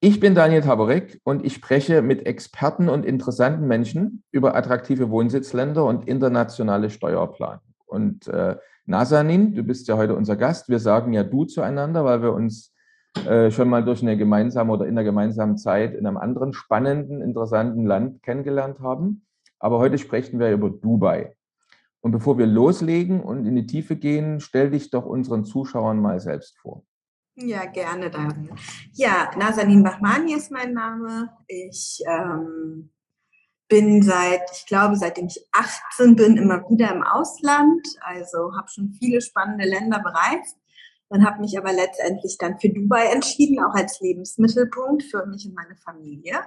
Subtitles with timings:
[0.00, 5.84] ich bin Daniel Taborek und ich spreche mit Experten und interessanten Menschen über attraktive Wohnsitzländer
[5.84, 7.60] und internationale Steuerplanung.
[7.86, 10.68] Und äh, Nazanin, du bist ja heute unser Gast.
[10.68, 12.74] Wir sagen ja du zueinander, weil wir uns
[13.26, 17.22] äh, schon mal durch eine gemeinsame oder in einer gemeinsamen Zeit in einem anderen spannenden,
[17.22, 19.24] interessanten Land kennengelernt haben.
[19.58, 21.34] Aber heute sprechen wir über Dubai.
[22.00, 26.20] Und bevor wir loslegen und in die Tiefe gehen, stell dich doch unseren Zuschauern mal
[26.20, 26.84] selbst vor.
[27.38, 28.54] Ja, gerne, Daniel.
[28.94, 31.36] Ja, Nazanin Bahmani ist mein Name.
[31.46, 32.90] Ich ähm,
[33.68, 37.86] bin seit, ich glaube, seitdem ich 18 bin, immer wieder im Ausland.
[38.00, 40.56] Also habe schon viele spannende Länder bereist.
[41.10, 45.54] Dann habe mich aber letztendlich dann für Dubai entschieden, auch als Lebensmittelpunkt für mich und
[45.54, 46.40] meine Familie.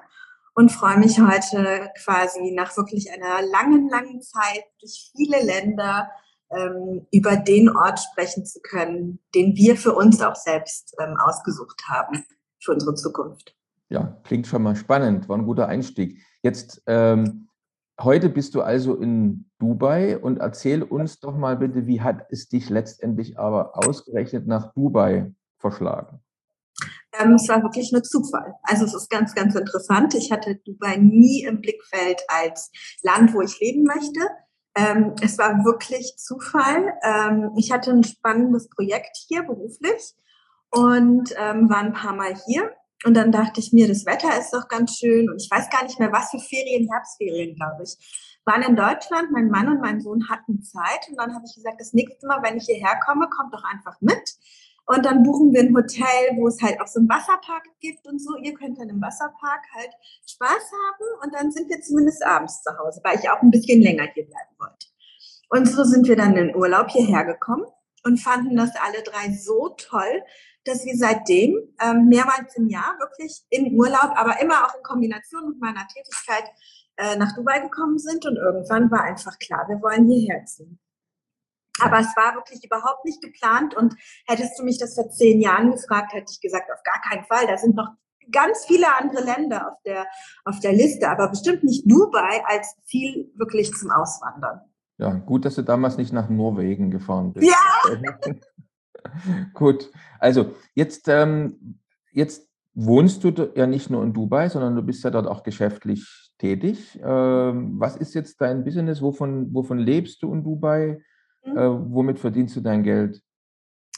[0.55, 6.09] Und freue mich heute quasi nach wirklich einer langen, langen Zeit durch viele Länder
[6.51, 11.81] ähm, über den Ort sprechen zu können, den wir für uns auch selbst ähm, ausgesucht
[11.87, 12.25] haben
[12.59, 13.55] für unsere Zukunft.
[13.89, 16.21] Ja, klingt schon mal spannend, war ein guter Einstieg.
[16.43, 17.47] Jetzt, ähm,
[17.99, 22.49] heute bist du also in Dubai und erzähl uns doch mal bitte, wie hat es
[22.49, 26.19] dich letztendlich aber ausgerechnet nach Dubai verschlagen?
[27.19, 28.53] Ähm, es war wirklich nur Zufall.
[28.63, 30.13] Also es ist ganz, ganz interessant.
[30.13, 34.19] Ich hatte Dubai nie im Blickfeld als Land, wo ich leben möchte.
[34.79, 36.93] Ähm, es war wirklich Zufall.
[37.03, 40.15] Ähm, ich hatte ein spannendes Projekt hier beruflich
[40.71, 42.71] und ähm, war ein paar Mal hier.
[43.03, 45.29] Und dann dachte ich mir, das Wetter ist doch ganz schön.
[45.29, 48.39] Und ich weiß gar nicht mehr, was für Ferien, Herbstferien, glaube ich.
[48.45, 51.07] Waren in Deutschland, mein Mann und mein Sohn hatten Zeit.
[51.09, 53.99] Und dann habe ich gesagt, das nächste Mal, wenn ich hierher komme, kommt doch einfach
[53.99, 54.35] mit.
[54.91, 58.17] Und dann buchen wir ein Hotel, wo es halt auch so einen Wasserpark gibt und
[58.17, 58.35] so.
[58.41, 59.91] Ihr könnt dann im Wasserpark halt
[60.25, 63.83] Spaß haben und dann sind wir zumindest abends zu Hause, weil ich auch ein bisschen
[63.83, 64.87] länger hier bleiben wollte.
[65.49, 67.65] Und so sind wir dann in Urlaub hierher gekommen
[68.03, 70.23] und fanden das alle drei so toll,
[70.63, 75.49] dass wir seitdem ähm, mehrmals im Jahr wirklich in Urlaub, aber immer auch in Kombination
[75.49, 76.45] mit meiner Tätigkeit
[76.97, 78.25] äh, nach Dubai gekommen sind.
[78.25, 80.79] Und irgendwann war einfach klar, wir wollen hierher ziehen.
[81.81, 83.75] Aber es war wirklich überhaupt nicht geplant.
[83.75, 83.95] Und
[84.27, 87.47] hättest du mich das vor zehn Jahren gefragt, hätte ich gesagt, auf gar keinen Fall.
[87.47, 87.89] Da sind noch
[88.31, 90.05] ganz viele andere Länder auf der,
[90.45, 94.61] auf der Liste, aber bestimmt nicht Dubai als Ziel wirklich zum Auswandern.
[94.97, 97.49] Ja, gut, dass du damals nicht nach Norwegen gefahren bist.
[97.49, 98.33] Ja!
[99.53, 101.79] gut, also jetzt, ähm,
[102.11, 106.31] jetzt wohnst du ja nicht nur in Dubai, sondern du bist ja dort auch geschäftlich
[106.37, 106.99] tätig.
[107.01, 109.01] Ähm, was ist jetzt dein Business?
[109.01, 111.01] Wovon, wovon lebst du in Dubai?
[111.51, 111.57] Mhm.
[111.57, 113.21] Äh, womit verdienst du dein Geld?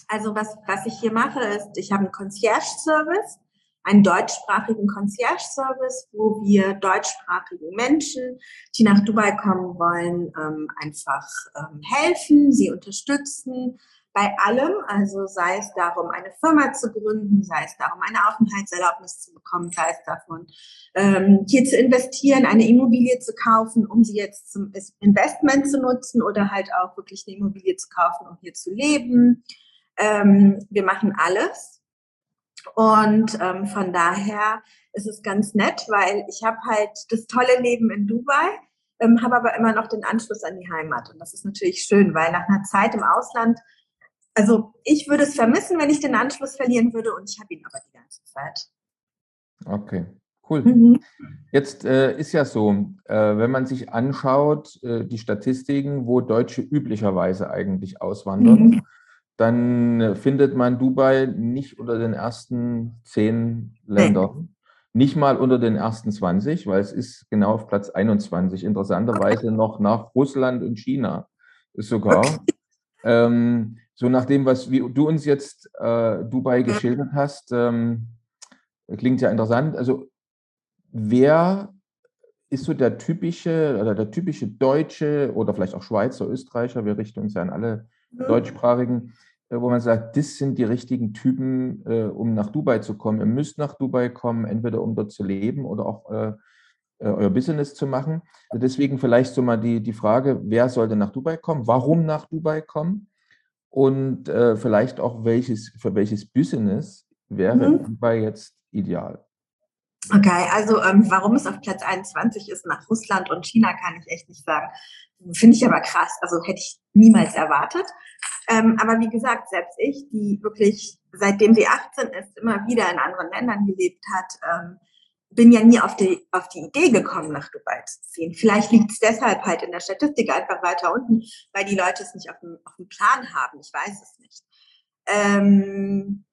[0.07, 3.39] Also was, was ich hier mache, ist, ich habe einen Concierge-Service,
[3.83, 8.39] einen deutschsprachigen Concierge-Service, wo wir deutschsprachigen Menschen,
[8.77, 13.79] die nach Dubai kommen wollen, ähm, einfach ähm, helfen, sie unterstützen,
[14.13, 19.21] bei allem, also sei es darum, eine Firma zu gründen, sei es darum, eine Aufenthaltserlaubnis
[19.21, 20.47] zu bekommen, sei es davon,
[20.95, 26.21] ähm, hier zu investieren, eine Immobilie zu kaufen, um sie jetzt zum Investment zu nutzen
[26.21, 29.43] oder halt auch wirklich eine Immobilie zu kaufen, um hier zu leben.
[29.97, 31.81] Ähm, wir machen alles.
[32.75, 34.61] Und ähm, von daher
[34.93, 38.59] ist es ganz nett, weil ich habe halt das tolle Leben in Dubai,
[38.99, 41.09] ähm, habe aber immer noch den Anschluss an die Heimat.
[41.09, 43.59] Und das ist natürlich schön, weil nach einer Zeit im Ausland
[44.33, 47.63] also ich würde es vermissen, wenn ich den Anschluss verlieren würde und ich habe ihn
[47.65, 48.67] aber die ganze Zeit.
[49.65, 50.05] Okay,
[50.49, 50.63] cool.
[50.63, 50.99] Mhm.
[51.51, 52.71] Jetzt äh, ist ja so,
[53.05, 58.81] äh, wenn man sich anschaut, äh, die Statistiken, wo Deutsche üblicherweise eigentlich auswandern, mhm.
[59.37, 64.31] dann äh, findet man Dubai nicht unter den ersten zehn Ländern.
[64.39, 64.47] Nee.
[64.93, 68.63] Nicht mal unter den ersten 20, weil es ist genau auf Platz 21.
[68.63, 69.51] Interessanterweise okay.
[69.55, 71.27] noch nach Russland und China
[71.73, 72.19] sogar.
[72.19, 72.39] Okay.
[73.03, 78.07] Ähm, so nach dem, was wie du uns jetzt äh, Dubai geschildert hast, ähm,
[78.97, 79.77] klingt ja interessant.
[79.77, 80.07] Also
[80.91, 81.71] wer
[82.49, 87.19] ist so der typische oder der typische Deutsche oder vielleicht auch Schweizer, Österreicher, wir richten
[87.19, 88.25] uns ja an alle mhm.
[88.27, 89.13] deutschsprachigen,
[89.49, 93.19] äh, wo man sagt, das sind die richtigen Typen, äh, um nach Dubai zu kommen.
[93.19, 96.33] Ihr müsst nach Dubai kommen, entweder um dort zu leben oder auch äh,
[96.97, 98.23] äh euer Business zu machen.
[98.51, 101.67] Deswegen vielleicht so mal die, die Frage, wer sollte nach Dubai kommen?
[101.67, 103.10] Warum nach Dubai kommen?
[103.71, 107.97] Und äh, vielleicht auch welches, für welches Business wäre mhm.
[108.21, 109.25] Jetzt ideal?
[110.13, 114.11] Okay, also ähm, warum es auf Platz 21 ist nach Russland und China, kann ich
[114.11, 114.67] echt nicht sagen.
[115.33, 116.17] Finde ich aber krass.
[116.21, 117.85] Also hätte ich niemals erwartet.
[118.49, 122.99] Ähm, aber wie gesagt, selbst ich, die wirklich seitdem sie 18 ist, immer wieder in
[122.99, 124.79] anderen Ländern gelebt hat, ähm,
[125.31, 128.33] bin ja nie auf die, auf die Idee gekommen, nach Dubai zu ziehen.
[128.33, 131.23] Vielleicht liegt es deshalb halt in der Statistik einfach weiter unten,
[131.53, 133.59] weil die Leute es nicht auf dem, auf dem Plan haben.
[133.59, 134.43] Ich weiß es nicht.
[135.07, 136.25] Ähm,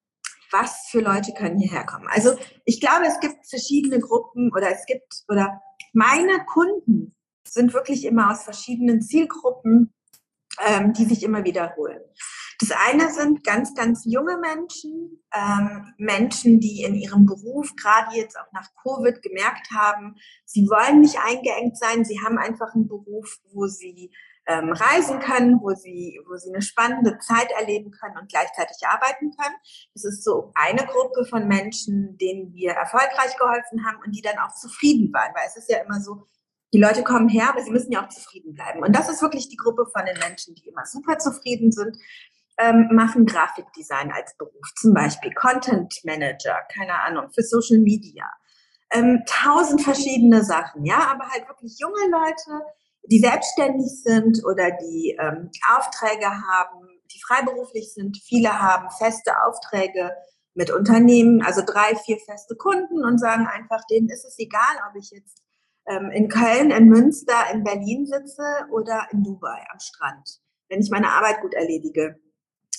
[0.50, 2.09] was für Leute können hierher kommen?
[2.09, 5.61] Also ich glaube, es gibt verschiedene Gruppen oder es gibt, oder
[5.93, 7.15] meine Kunden
[7.47, 9.95] sind wirklich immer aus verschiedenen Zielgruppen,
[10.67, 12.00] ähm, die sich immer wiederholen.
[12.61, 18.37] Das eine sind ganz, ganz junge Menschen, ähm, Menschen, die in ihrem Beruf gerade jetzt
[18.37, 23.39] auch nach Covid gemerkt haben, sie wollen nicht eingeengt sein, sie haben einfach einen Beruf,
[23.53, 24.11] wo sie
[24.49, 29.31] ähm, reisen können, wo sie, wo sie eine spannende Zeit erleben können und gleichzeitig arbeiten
[29.37, 29.55] können.
[29.95, 34.39] Das ist so eine Gruppe von Menschen, denen wir erfolgreich geholfen haben und die dann
[34.39, 36.27] auch zufrieden waren, weil es ist ja immer so,
[36.73, 38.83] die Leute kommen her, aber sie müssen ja auch zufrieden bleiben.
[38.83, 41.97] Und das ist wirklich die Gruppe von den Menschen, die immer super zufrieden sind,
[42.59, 48.31] ähm, machen Grafikdesign als Beruf, zum Beispiel Content Manager, keine Ahnung, für Social Media.
[48.91, 52.65] Ähm, tausend verschiedene Sachen, ja, aber halt wirklich junge Leute,
[53.05, 58.19] die selbstständig sind oder die ähm, Aufträge haben, die freiberuflich sind.
[58.27, 60.13] Viele haben feste Aufträge
[60.55, 64.97] mit Unternehmen, also drei, vier feste Kunden und sagen einfach, denen ist es egal, ob
[64.97, 65.43] ich jetzt
[65.87, 70.91] ähm, in Köln, in Münster, in Berlin sitze oder in Dubai am Strand, wenn ich
[70.91, 72.19] meine Arbeit gut erledige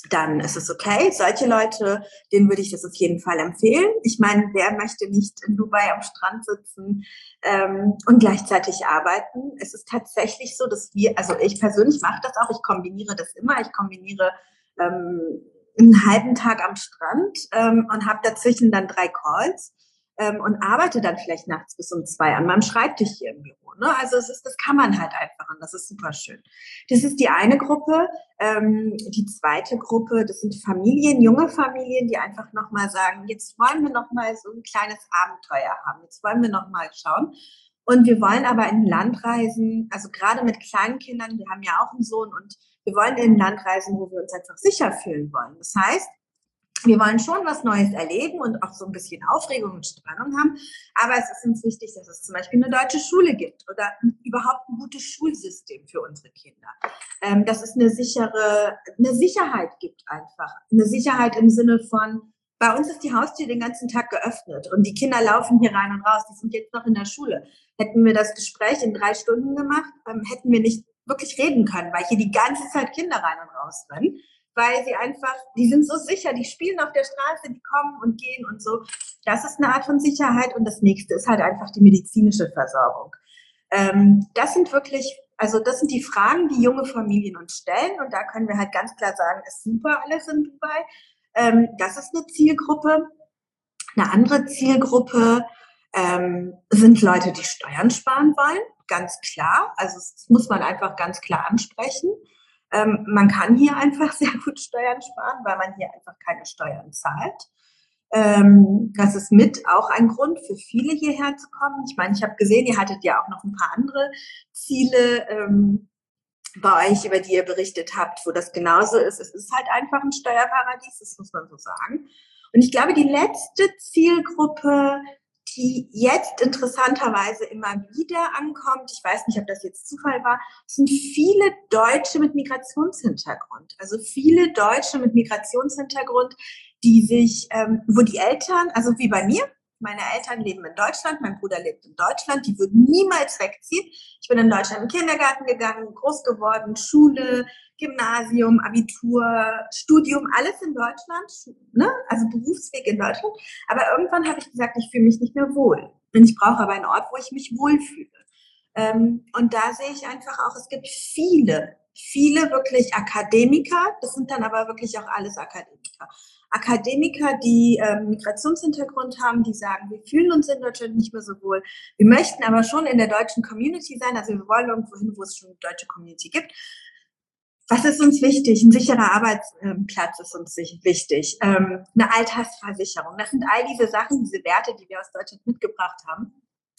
[0.10, 1.12] dann ist es okay.
[1.12, 3.92] Solche Leute, denen würde ich das auf jeden Fall empfehlen.
[4.04, 7.04] Ich meine, wer möchte nicht in Dubai am Strand sitzen
[7.44, 9.54] ähm, und gleichzeitig arbeiten?
[9.60, 13.34] Es ist tatsächlich so, dass wir, also ich persönlich mache das auch, ich kombiniere das
[13.36, 13.60] immer.
[13.62, 14.32] Ich kombiniere
[14.80, 15.42] ähm,
[15.78, 19.74] einen halben Tag am Strand ähm, und habe dazwischen dann drei Calls
[20.20, 23.74] ähm, und arbeite dann vielleicht nachts bis um zwei an meinem Schreibtisch hier im Büro.
[23.80, 23.88] Ne?
[24.00, 26.44] Also es ist, das kann man halt einfach und das ist super schön.
[26.90, 28.08] Das ist die eine Gruppe.
[28.38, 33.82] Ähm, die zweite Gruppe, das sind Familien, junge Familien, die einfach nochmal sagen, jetzt wollen
[33.84, 36.02] wir nochmal so ein kleines Abenteuer haben.
[36.04, 37.34] Jetzt wollen wir nochmal schauen.
[37.86, 41.64] Und wir wollen aber in ein Land reisen, also gerade mit kleinen Kindern, wir haben
[41.64, 42.56] ja auch einen Sohn und
[42.86, 45.58] wir wollen in ein Land reisen, wo wir uns einfach sicher fühlen wollen.
[45.58, 46.08] Das heißt,
[46.84, 50.58] wir wollen schon was Neues erleben und auch so ein bisschen Aufregung und Spannung haben.
[50.96, 53.92] Aber es ist uns wichtig, dass es zum Beispiel eine deutsche Schule gibt oder
[54.24, 56.68] überhaupt ein gutes Schulsystem für unsere Kinder.
[57.22, 60.54] Ähm, dass es eine sichere, eine Sicherheit gibt einfach.
[60.72, 64.84] Eine Sicherheit im Sinne von, bei uns ist die Haustür den ganzen Tag geöffnet und
[64.84, 66.24] die Kinder laufen hier rein und raus.
[66.30, 67.46] Die sind jetzt noch in der Schule.
[67.78, 71.92] Hätten wir das Gespräch in drei Stunden gemacht, ähm, hätten wir nicht wirklich reden können,
[71.94, 74.20] weil hier die ganze Zeit Kinder rein und raus rennen
[74.60, 78.20] weil sie einfach, die sind so sicher, die spielen auf der Straße, die kommen und
[78.20, 78.84] gehen und so.
[79.24, 83.16] Das ist eine Art von Sicherheit und das nächste ist halt einfach die medizinische Versorgung.
[83.72, 88.12] Ähm, das sind wirklich, also das sind die Fragen, die junge Familien uns stellen und
[88.12, 90.86] da können wir halt ganz klar sagen, ist super alles in Dubai.
[91.36, 93.08] Ähm, das ist eine Zielgruppe.
[93.96, 95.46] Eine andere Zielgruppe
[95.94, 99.74] ähm, sind Leute, die Steuern sparen wollen, ganz klar.
[99.78, 102.10] Also das muss man einfach ganz klar ansprechen.
[102.72, 106.92] Ähm, man kann hier einfach sehr gut Steuern sparen, weil man hier einfach keine Steuern
[106.92, 107.50] zahlt.
[108.12, 111.86] Ähm, das ist mit auch ein Grund für viele hierher zu kommen.
[111.88, 114.12] Ich meine, ich habe gesehen, ihr hattet ja auch noch ein paar andere
[114.52, 115.90] Ziele ähm,
[116.60, 119.20] bei euch, über die ihr berichtet habt, wo das genauso ist.
[119.20, 122.08] Es ist halt einfach ein Steuerparadies, das muss man so sagen.
[122.52, 125.02] Und ich glaube, die letzte Zielgruppe,
[125.56, 130.90] die jetzt interessanterweise immer wieder ankommt, ich weiß nicht, ob das jetzt Zufall war, sind
[130.90, 133.76] viele Deutsche mit Migrationshintergrund.
[133.78, 136.36] Also viele Deutsche mit Migrationshintergrund,
[136.84, 139.44] die sich, ähm, wo die Eltern, also wie bei mir,
[139.80, 143.86] meine Eltern leben in Deutschland, mein Bruder lebt in Deutschland, die würden niemals wegziehen.
[144.22, 147.46] Ich bin in Deutschland in den Kindergarten gegangen, groß geworden, Schule,
[147.80, 149.24] Gymnasium, Abitur,
[149.74, 151.90] Studium, alles in Deutschland, ne?
[152.10, 153.34] also Berufsweg in Deutschland.
[153.68, 155.90] Aber irgendwann habe ich gesagt, ich fühle mich nicht mehr wohl.
[156.14, 158.10] Und ich brauche aber einen Ort, wo ich mich wohlfühle.
[158.76, 164.30] Ähm, und da sehe ich einfach auch, es gibt viele, viele wirklich Akademiker, das sind
[164.30, 166.08] dann aber wirklich auch alles Akademiker.
[166.52, 171.34] Akademiker, die ähm, Migrationshintergrund haben, die sagen, wir fühlen uns in Deutschland nicht mehr so
[171.42, 171.62] wohl.
[171.98, 175.24] Wir möchten aber schon in der deutschen Community sein, also wir wollen irgendwo hin, wo
[175.24, 176.52] es schon eine deutsche Community gibt.
[177.70, 178.64] Was ist uns wichtig?
[178.64, 181.38] Ein sicherer Arbeitsplatz ist uns wichtig.
[181.42, 183.16] Ähm, eine Altersversicherung.
[183.18, 186.34] Das sind all diese Sachen, diese Werte, die wir aus Deutschland mitgebracht haben.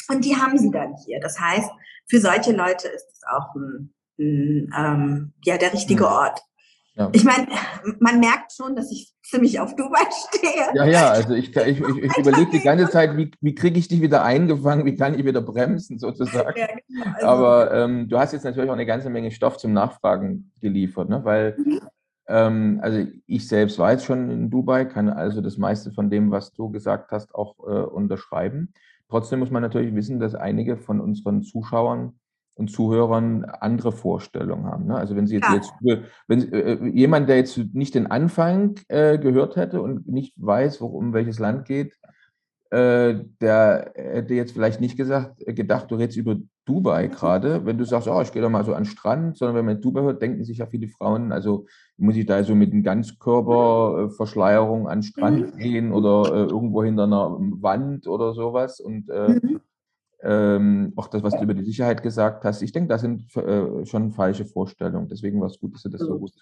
[0.08, 1.20] Und die haben sie dann hier.
[1.20, 1.70] Das heißt,
[2.08, 6.40] für solche Leute ist es auch ein, ein, ähm, ja, der richtige Ort.
[7.00, 7.08] Ja.
[7.12, 7.46] Ich meine,
[7.98, 10.66] man merkt schon, dass ich ziemlich auf Dubai stehe.
[10.74, 13.88] Ja, ja, also ich, ich, ich, ich überlege die ganze Zeit, wie, wie kriege ich
[13.88, 16.58] dich wieder eingefangen, wie kann ich wieder bremsen sozusagen.
[16.58, 17.04] Ja, genau.
[17.14, 21.08] also, Aber ähm, du hast jetzt natürlich auch eine ganze Menge Stoff zum Nachfragen geliefert,
[21.08, 21.24] ne?
[21.24, 21.80] weil mhm.
[22.28, 26.30] ähm, also ich selbst war jetzt schon in Dubai, kann also das meiste von dem,
[26.30, 28.74] was du gesagt hast, auch äh, unterschreiben.
[29.08, 32.19] Trotzdem muss man natürlich wissen, dass einige von unseren Zuschauern
[32.60, 34.86] und Zuhörern andere Vorstellungen haben.
[34.86, 34.94] Ne?
[34.94, 35.56] Also wenn Sie jetzt, ja.
[35.56, 35.72] jetzt
[36.28, 41.14] wenn äh, jemand, der jetzt nicht den Anfang äh, gehört hätte und nicht weiß, worum
[41.14, 41.96] welches Land geht,
[42.70, 46.36] äh, der hätte jetzt vielleicht nicht gesagt, äh, gedacht, du redest über
[46.66, 47.12] Dubai mhm.
[47.12, 47.64] gerade.
[47.64, 49.80] Wenn du sagst, oh, ich gehe da mal so an den Strand, sondern wenn man
[49.80, 54.86] Dubai hört, denken sich ja viele Frauen, also muss ich da so mit einer Ganzkörperverschleierung
[54.86, 55.58] an den Strand mhm.
[55.58, 59.60] gehen oder äh, irgendwo hinter einer Wand oder sowas und äh, mhm
[60.22, 63.86] ähm, auch das, was du über die Sicherheit gesagt hast, ich denke, das sind äh,
[63.86, 65.08] schon falsche Vorstellungen.
[65.08, 66.32] Deswegen war es gut, dass du das so gut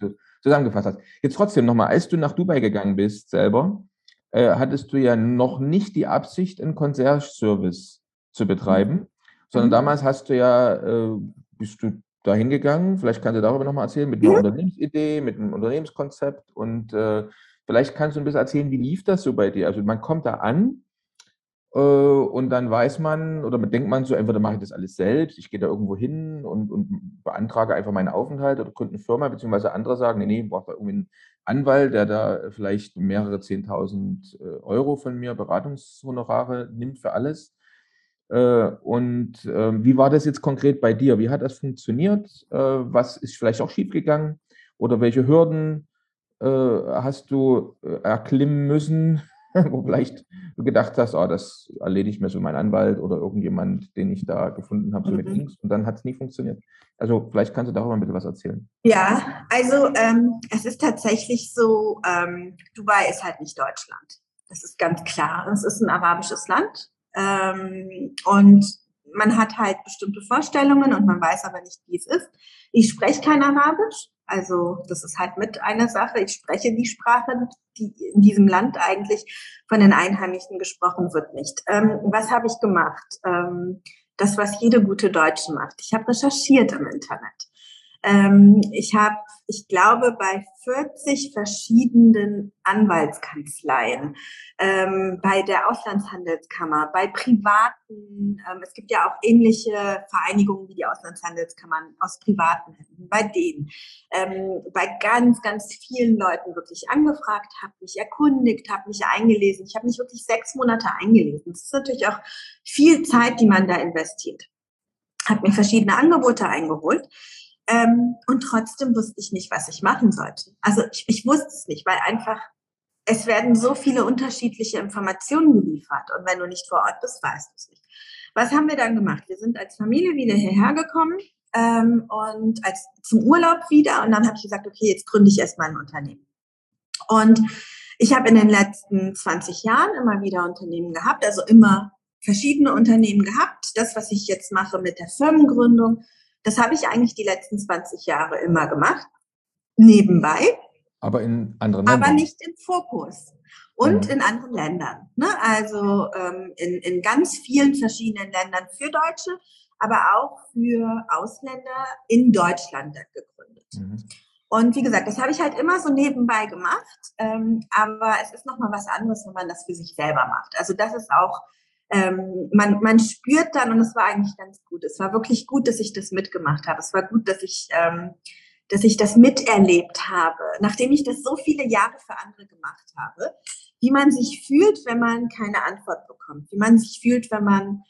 [0.42, 0.98] zusammengefasst hast.
[1.22, 3.82] Jetzt trotzdem nochmal, als du nach Dubai gegangen bist selber,
[4.32, 9.06] äh, hattest du ja noch nicht die Absicht, einen Concierge-Service zu betreiben, mhm.
[9.50, 9.72] sondern mhm.
[9.72, 11.16] damals hast du ja, äh,
[11.58, 14.36] bist du da hingegangen, vielleicht kannst du darüber nochmal erzählen, mit einer mhm.
[14.38, 17.24] Unternehmensidee, mit einem Unternehmenskonzept und äh,
[17.64, 19.66] vielleicht kannst du ein bisschen erzählen, wie lief das so bei dir?
[19.66, 20.87] Also man kommt da an äh,
[21.70, 25.50] und dann weiß man oder denkt man so, entweder mache ich das alles selbst, ich
[25.50, 29.72] gehe da irgendwo hin und, und beantrage einfach meinen Aufenthalt oder gründe eine Firma, beziehungsweise
[29.72, 31.10] andere sagen, nee, nee, ich brauche da irgendwie einen
[31.44, 37.54] Anwalt, der da vielleicht mehrere Zehntausend äh, Euro von mir Beratungshonorare nimmt für alles.
[38.30, 41.18] Äh, und ähm, wie war das jetzt konkret bei dir?
[41.18, 42.46] Wie hat das funktioniert?
[42.50, 44.40] Was ist vielleicht auch schiefgegangen?
[44.78, 45.86] Oder welche Hürden
[46.40, 49.22] hast du erklimmen müssen?
[49.70, 50.24] wo vielleicht
[50.56, 54.50] du gedacht hast, oh, das erledigt mir so mein Anwalt oder irgendjemand, den ich da
[54.50, 55.34] gefunden habe, so mit mhm.
[55.34, 56.62] links und dann hat es nie funktioniert.
[56.98, 58.68] Also vielleicht kannst du darüber ein bisschen was erzählen.
[58.82, 64.20] Ja, also ähm, es ist tatsächlich so, ähm, Dubai ist halt nicht Deutschland.
[64.48, 65.46] Das ist ganz klar.
[65.52, 68.64] Es ist ein arabisches Land ähm, und
[69.14, 72.28] man hat halt bestimmte Vorstellungen und man weiß aber nicht, wie es ist.
[72.72, 76.20] Ich spreche kein Arabisch, also das ist halt mit einer Sache.
[76.20, 79.24] Ich spreche die Sprache, die in diesem Land eigentlich
[79.68, 81.62] von den Einheimischen gesprochen wird, nicht.
[81.66, 83.06] Ähm, was habe ich gemacht?
[83.24, 83.82] Ähm,
[84.18, 85.80] das, was jede gute Deutsche macht.
[85.80, 87.47] Ich habe recherchiert im Internet.
[88.08, 89.16] Ähm, ich habe,
[89.48, 94.16] ich glaube, bei 40 verschiedenen Anwaltskanzleien,
[94.58, 100.86] ähm, bei der Auslandshandelskammer, bei privaten, ähm, es gibt ja auch ähnliche Vereinigungen wie die
[100.86, 103.68] Auslandshandelskammern aus privaten Händen, bei denen,
[104.12, 109.66] ähm, bei ganz, ganz vielen Leuten wirklich angefragt, habe mich erkundigt, habe mich eingelesen.
[109.66, 111.52] Ich habe mich wirklich sechs Monate eingelesen.
[111.52, 112.18] Das ist natürlich auch
[112.64, 114.44] viel Zeit, die man da investiert.
[115.26, 117.06] Habe mir verschiedene Angebote eingeholt
[117.68, 120.52] ähm, und trotzdem wusste ich nicht, was ich machen sollte.
[120.60, 122.40] Also ich, ich wusste es nicht, weil einfach
[123.04, 126.10] es werden so viele unterschiedliche Informationen geliefert.
[126.16, 127.82] Und wenn du nicht vor Ort bist, weißt du es nicht.
[128.34, 129.24] Was haben wir dann gemacht?
[129.28, 131.18] Wir sind als Familie wieder hierher gekommen
[131.54, 134.04] ähm, und als zum Urlaub wieder.
[134.04, 136.26] Und dann habe ich gesagt, okay, jetzt gründe ich erstmal ein Unternehmen.
[137.08, 137.40] Und
[137.98, 143.24] ich habe in den letzten 20 Jahren immer wieder Unternehmen gehabt, also immer verschiedene Unternehmen
[143.24, 143.72] gehabt.
[143.74, 146.04] Das, was ich jetzt mache mit der Firmengründung,
[146.48, 149.06] das habe ich eigentlich die letzten 20 Jahre immer gemacht,
[149.76, 150.58] nebenbei.
[150.98, 152.02] Aber in anderen Ländern.
[152.02, 153.34] Aber nicht im Fokus.
[153.74, 154.12] Und mhm.
[154.12, 155.10] in anderen Ländern.
[155.14, 155.26] Ne?
[155.42, 159.38] Also ähm, in, in ganz vielen verschiedenen Ländern für Deutsche,
[159.78, 163.66] aber auch für Ausländer in Deutschland gegründet.
[163.76, 164.08] Mhm.
[164.48, 167.12] Und wie gesagt, das habe ich halt immer so nebenbei gemacht.
[167.18, 170.54] Ähm, aber es ist nochmal was anderes, wenn man das für sich selber macht.
[170.58, 171.42] Also das ist auch
[171.90, 175.66] ähm, man, man spürt dann, und es war eigentlich ganz gut, es war wirklich gut,
[175.66, 176.80] dass ich das mitgemacht habe.
[176.80, 178.14] Es war gut, dass ich, ähm,
[178.68, 183.34] dass ich das miterlebt habe, nachdem ich das so viele Jahre für andere gemacht habe,
[183.80, 187.82] wie man sich fühlt, wenn man keine Antwort bekommt, wie man sich fühlt, wenn man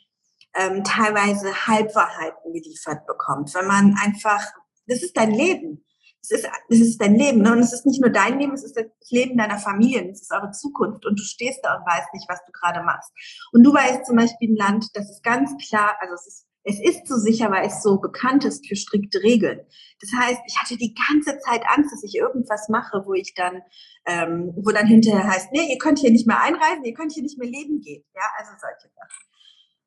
[0.54, 4.44] ähm, teilweise Halbwahrheiten geliefert bekommt, wenn man einfach,
[4.86, 5.84] das ist dein Leben
[6.22, 7.52] es ist, es ist dein Leben, ne?
[7.52, 10.32] Und es ist nicht nur dein Leben, es ist das Leben deiner Familie, es ist
[10.32, 13.10] eure Zukunft und du stehst da und weißt nicht, was du gerade machst.
[13.52, 16.80] Und Dubai ist zum Beispiel ein Land, das ist ganz klar, also es ist es
[16.80, 19.60] ist so sicher, weil es so bekannt ist für strikte Regeln.
[20.00, 23.62] Das heißt, ich hatte die ganze Zeit Angst, dass ich irgendwas mache, wo ich dann,
[24.04, 27.22] ähm, wo dann hinterher heißt, nee, ihr könnt hier nicht mehr einreisen, ihr könnt hier
[27.22, 28.04] nicht mehr leben gehen.
[28.14, 29.24] Ja, also solche Sachen.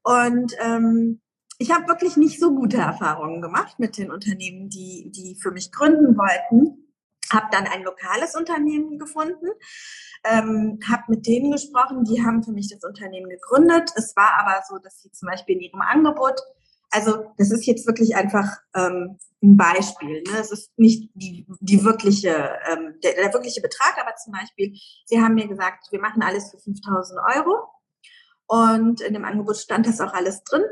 [0.03, 1.21] Und ähm,
[1.61, 5.71] ich habe wirklich nicht so gute Erfahrungen gemacht mit den Unternehmen, die, die für mich
[5.71, 6.91] gründen wollten.
[7.31, 9.45] Habe dann ein lokales Unternehmen gefunden,
[10.25, 13.91] ähm, habe mit denen gesprochen, die haben für mich das Unternehmen gegründet.
[13.95, 16.41] Es war aber so, dass sie zum Beispiel in ihrem Angebot
[16.89, 20.23] Also das ist jetzt wirklich einfach ähm, ein Beispiel.
[20.23, 20.39] Ne?
[20.39, 24.75] Es ist nicht die, die wirkliche, ähm, der, der wirkliche Betrag, aber zum Beispiel,
[25.05, 27.67] Sie haben mir gesagt, wir machen alles für 5000 Euro.
[28.47, 30.63] Und in dem Angebot stand das auch alles drin.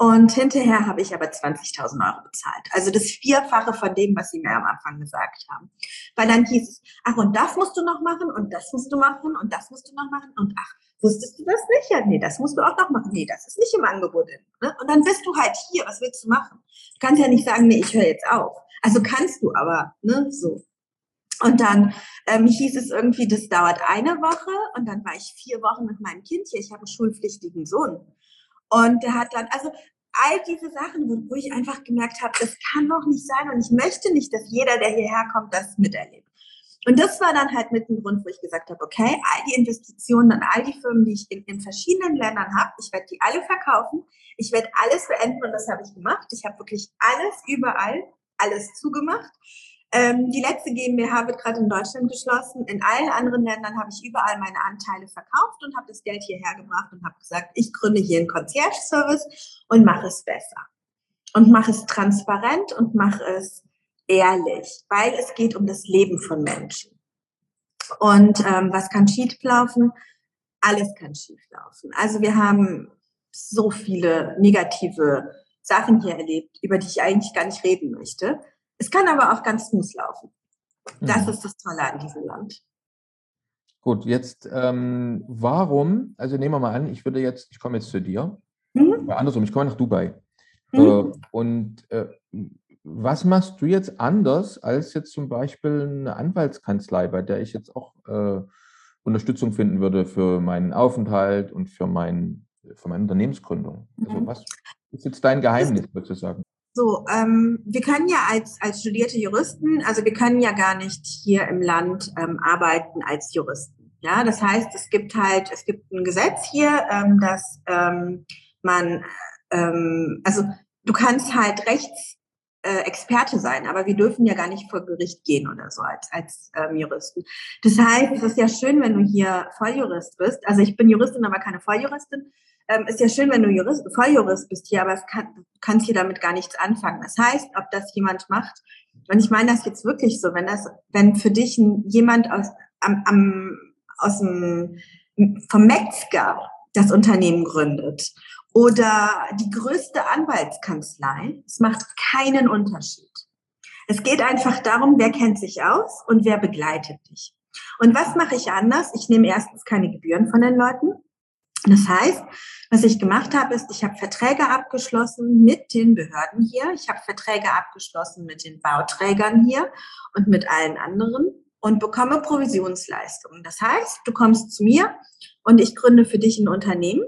[0.00, 2.68] Und hinterher habe ich aber 20.000 Euro bezahlt.
[2.70, 5.72] Also das Vierfache von dem, was Sie mir am Anfang gesagt haben.
[6.14, 8.96] Weil dann hieß es, ach, und das musst du noch machen und das musst du
[8.96, 11.90] machen und das musst du noch machen und ach, wusstest du das nicht?
[11.90, 13.10] Ja, nee, das musst du auch noch machen.
[13.12, 14.28] Nee, das ist nicht im Angebot.
[14.62, 14.76] Ne?
[14.80, 16.58] Und dann bist du halt hier, was willst du machen?
[17.00, 18.56] Du kannst ja nicht sagen, nee, ich höre jetzt auf.
[18.82, 20.62] Also kannst du aber, ne, so.
[21.42, 21.94] Und dann
[22.26, 26.00] ähm, hieß es irgendwie, das dauert eine Woche und dann war ich vier Wochen mit
[26.00, 26.60] meinem Kind hier.
[26.60, 28.00] Ich habe einen schulpflichtigen Sohn.
[28.70, 29.70] Und der hat dann, also
[30.12, 33.60] all diese Sachen, wo, wo ich einfach gemerkt habe, das kann doch nicht sein und
[33.60, 36.28] ich möchte nicht, dass jeder, der hierher kommt, das miterlebt.
[36.86, 39.54] Und das war dann halt mit dem Grund, wo ich gesagt habe, okay, all die
[39.60, 43.20] Investitionen und all die Firmen, die ich in, in verschiedenen Ländern habe, ich werde die
[43.20, 44.04] alle verkaufen,
[44.36, 46.28] ich werde alles beenden und das habe ich gemacht.
[46.30, 48.04] Ich habe wirklich alles überall,
[48.38, 49.30] alles zugemacht.
[49.90, 52.66] Ähm, die letzte GmbH wird gerade in Deutschland geschlossen.
[52.66, 56.54] In allen anderen Ländern habe ich überall meine Anteile verkauft und habe das Geld hierher
[56.56, 60.66] gebracht und habe gesagt, ich gründe hier einen Concierge-Service und mache es besser.
[61.34, 63.62] Und mache es transparent und mache es
[64.06, 66.98] ehrlich, weil es geht um das Leben von Menschen.
[68.00, 69.92] Und ähm, was kann schief laufen?
[70.60, 71.90] Alles kann schief laufen.
[71.94, 72.90] Also wir haben
[73.30, 78.40] so viele negative Sachen hier erlebt, über die ich eigentlich gar nicht reden möchte.
[78.78, 80.30] Es kann aber auch ganz smooth laufen.
[81.00, 81.32] Das mhm.
[81.32, 82.62] ist das Tolle an diesem Land.
[83.80, 87.90] Gut, jetzt ähm, warum, also nehmen wir mal an, ich würde jetzt, ich komme jetzt
[87.90, 88.36] zu dir,
[88.74, 89.10] mhm.
[89.10, 90.14] andersrum, ich komme nach Dubai.
[90.72, 90.80] Mhm.
[90.80, 92.08] Äh, und äh,
[92.82, 97.74] was machst du jetzt anders als jetzt zum Beispiel eine Anwaltskanzlei, bei der ich jetzt
[97.76, 98.40] auch äh,
[99.02, 103.88] Unterstützung finden würde für meinen Aufenthalt und für, mein, für meine Unternehmensgründung?
[104.04, 104.26] Also mhm.
[104.26, 104.44] was
[104.90, 106.42] ist jetzt dein Geheimnis sozusagen?
[106.78, 111.04] So, ähm, wir können ja als, als studierte Juristen, also wir können ja gar nicht
[111.04, 113.90] hier im Land ähm, arbeiten als Juristen.
[114.00, 118.26] Ja, das heißt, es gibt halt, es gibt ein Gesetz hier, ähm, dass ähm,
[118.62, 119.04] man,
[119.50, 120.44] ähm, also
[120.84, 122.16] du kannst halt Rechts
[122.62, 122.88] äh,
[123.38, 126.76] sein, aber wir dürfen ja gar nicht vor Gericht gehen oder so als, als ähm,
[126.76, 127.24] Juristen.
[127.64, 130.46] Das heißt, es ist ja schön, wenn du hier Volljurist bist.
[130.46, 132.30] Also ich bin Juristin, aber keine Volljuristin
[132.68, 135.86] ähm, ist ja schön, wenn du Jurist, Volljurist bist hier, aber es kann, du kannst
[135.86, 137.00] hier damit gar nichts anfangen.
[137.02, 138.62] Das heißt, ob das jemand macht,
[139.10, 142.48] und ich meine das jetzt wirklich so, wenn das, wenn für dich jemand aus,
[142.80, 143.58] am, am,
[143.96, 144.78] aus dem,
[145.48, 146.42] vom Metzger
[146.74, 148.12] das Unternehmen gründet
[148.52, 153.08] oder die größte Anwaltskanzlei, es macht keinen Unterschied.
[153.86, 157.34] Es geht einfach darum, wer kennt sich aus und wer begleitet dich.
[157.78, 158.92] Und was mache ich anders?
[158.94, 160.92] Ich nehme erstens keine Gebühren von den Leuten.
[161.64, 162.22] Das heißt,
[162.70, 166.72] was ich gemacht habe, ist, ich habe Verträge abgeschlossen mit den Behörden hier.
[166.74, 169.72] Ich habe Verträge abgeschlossen mit den Bauträgern hier
[170.14, 171.26] und mit allen anderen
[171.60, 173.42] und bekomme Provisionsleistungen.
[173.42, 174.94] Das heißt, du kommst zu mir
[175.42, 177.02] und ich gründe für dich ein Unternehmen.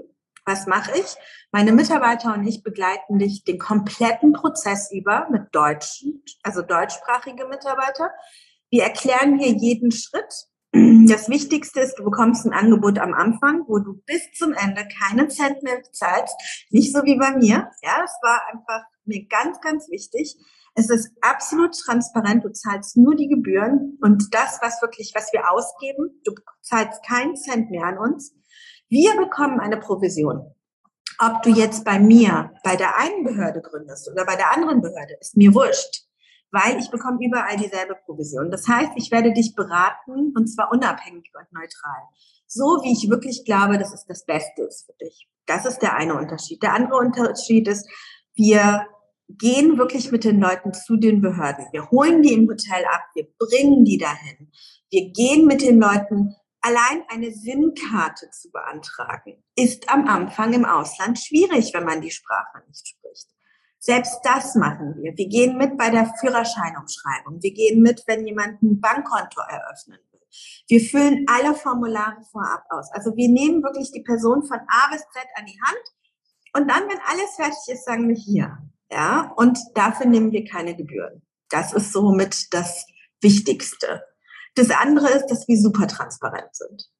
[0.45, 1.15] Was mache ich?
[1.51, 8.09] Meine Mitarbeiter und ich begleiten dich den kompletten Prozess über mit deutschen, also deutschsprachige Mitarbeiter.
[8.71, 13.79] Wir erklären hier jeden Schritt das Wichtigste ist, du bekommst ein Angebot am Anfang, wo
[13.79, 16.35] du bis zum Ende keinen Cent mehr bezahlst.
[16.69, 17.69] Nicht so wie bei mir.
[17.81, 20.37] Ja, das war einfach mir ganz, ganz wichtig.
[20.73, 22.45] Es ist absolut transparent.
[22.45, 27.35] Du zahlst nur die Gebühren und das, was wirklich, was wir ausgeben, du zahlst keinen
[27.35, 28.33] Cent mehr an uns.
[28.87, 30.53] Wir bekommen eine Provision.
[31.19, 35.17] Ob du jetzt bei mir, bei der einen Behörde gründest oder bei der anderen Behörde,
[35.19, 36.10] ist mir wurscht
[36.51, 38.51] weil ich bekomme überall dieselbe Provision.
[38.51, 42.01] Das heißt, ich werde dich beraten und zwar unabhängig und neutral.
[42.45, 45.27] So wie ich wirklich glaube, dass es das Beste ist für dich.
[45.45, 46.61] Das ist der eine Unterschied.
[46.61, 47.87] Der andere Unterschied ist,
[48.35, 48.85] wir
[49.37, 51.65] gehen wirklich mit den Leuten zu den Behörden.
[51.71, 54.51] Wir holen die im Hotel ab, wir bringen die dahin.
[54.89, 56.35] Wir gehen mit den Leuten.
[56.59, 62.61] Allein eine SIM-Karte zu beantragen, ist am Anfang im Ausland schwierig, wenn man die Sprache
[62.67, 63.29] nicht spricht.
[63.83, 65.17] Selbst das machen wir.
[65.17, 67.41] Wir gehen mit bei der Führerscheinumschreibung.
[67.41, 70.21] Wir gehen mit, wenn jemand ein Bankkonto eröffnen will.
[70.67, 72.91] Wir füllen alle Formulare vorab aus.
[72.91, 75.81] Also wir nehmen wirklich die Person von A bis Z an die Hand.
[76.53, 78.55] Und dann, wenn alles fertig ist, sagen wir hier.
[78.91, 81.23] Ja, und dafür nehmen wir keine Gebühren.
[81.49, 82.85] Das ist somit das
[83.19, 84.03] Wichtigste.
[84.53, 86.91] Das andere ist, dass wir super transparent sind.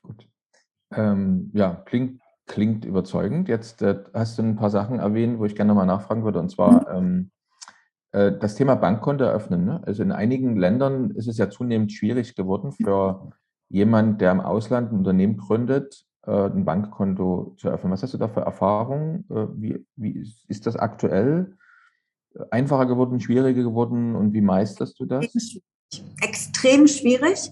[0.00, 0.26] Gut.
[0.90, 3.48] Ähm, ja, klingt Klingt überzeugend.
[3.48, 6.38] Jetzt äh, hast du ein paar Sachen erwähnt, wo ich gerne mal nachfragen würde.
[6.38, 7.06] Und zwar mhm.
[7.06, 7.30] ähm,
[8.12, 9.64] äh, das Thema Bankkonto eröffnen.
[9.64, 9.82] Ne?
[9.84, 13.30] Also in einigen Ländern ist es ja zunehmend schwierig geworden für
[13.68, 17.92] jemand, der im Ausland ein Unternehmen gründet, äh, ein Bankkonto zu eröffnen.
[17.92, 19.24] Was hast du da für Erfahrungen?
[19.30, 21.56] Äh, wie, wie ist das aktuell?
[22.50, 25.24] Einfacher geworden, schwieriger geworden und wie meisterst du das?
[26.20, 27.50] Extrem schwierig.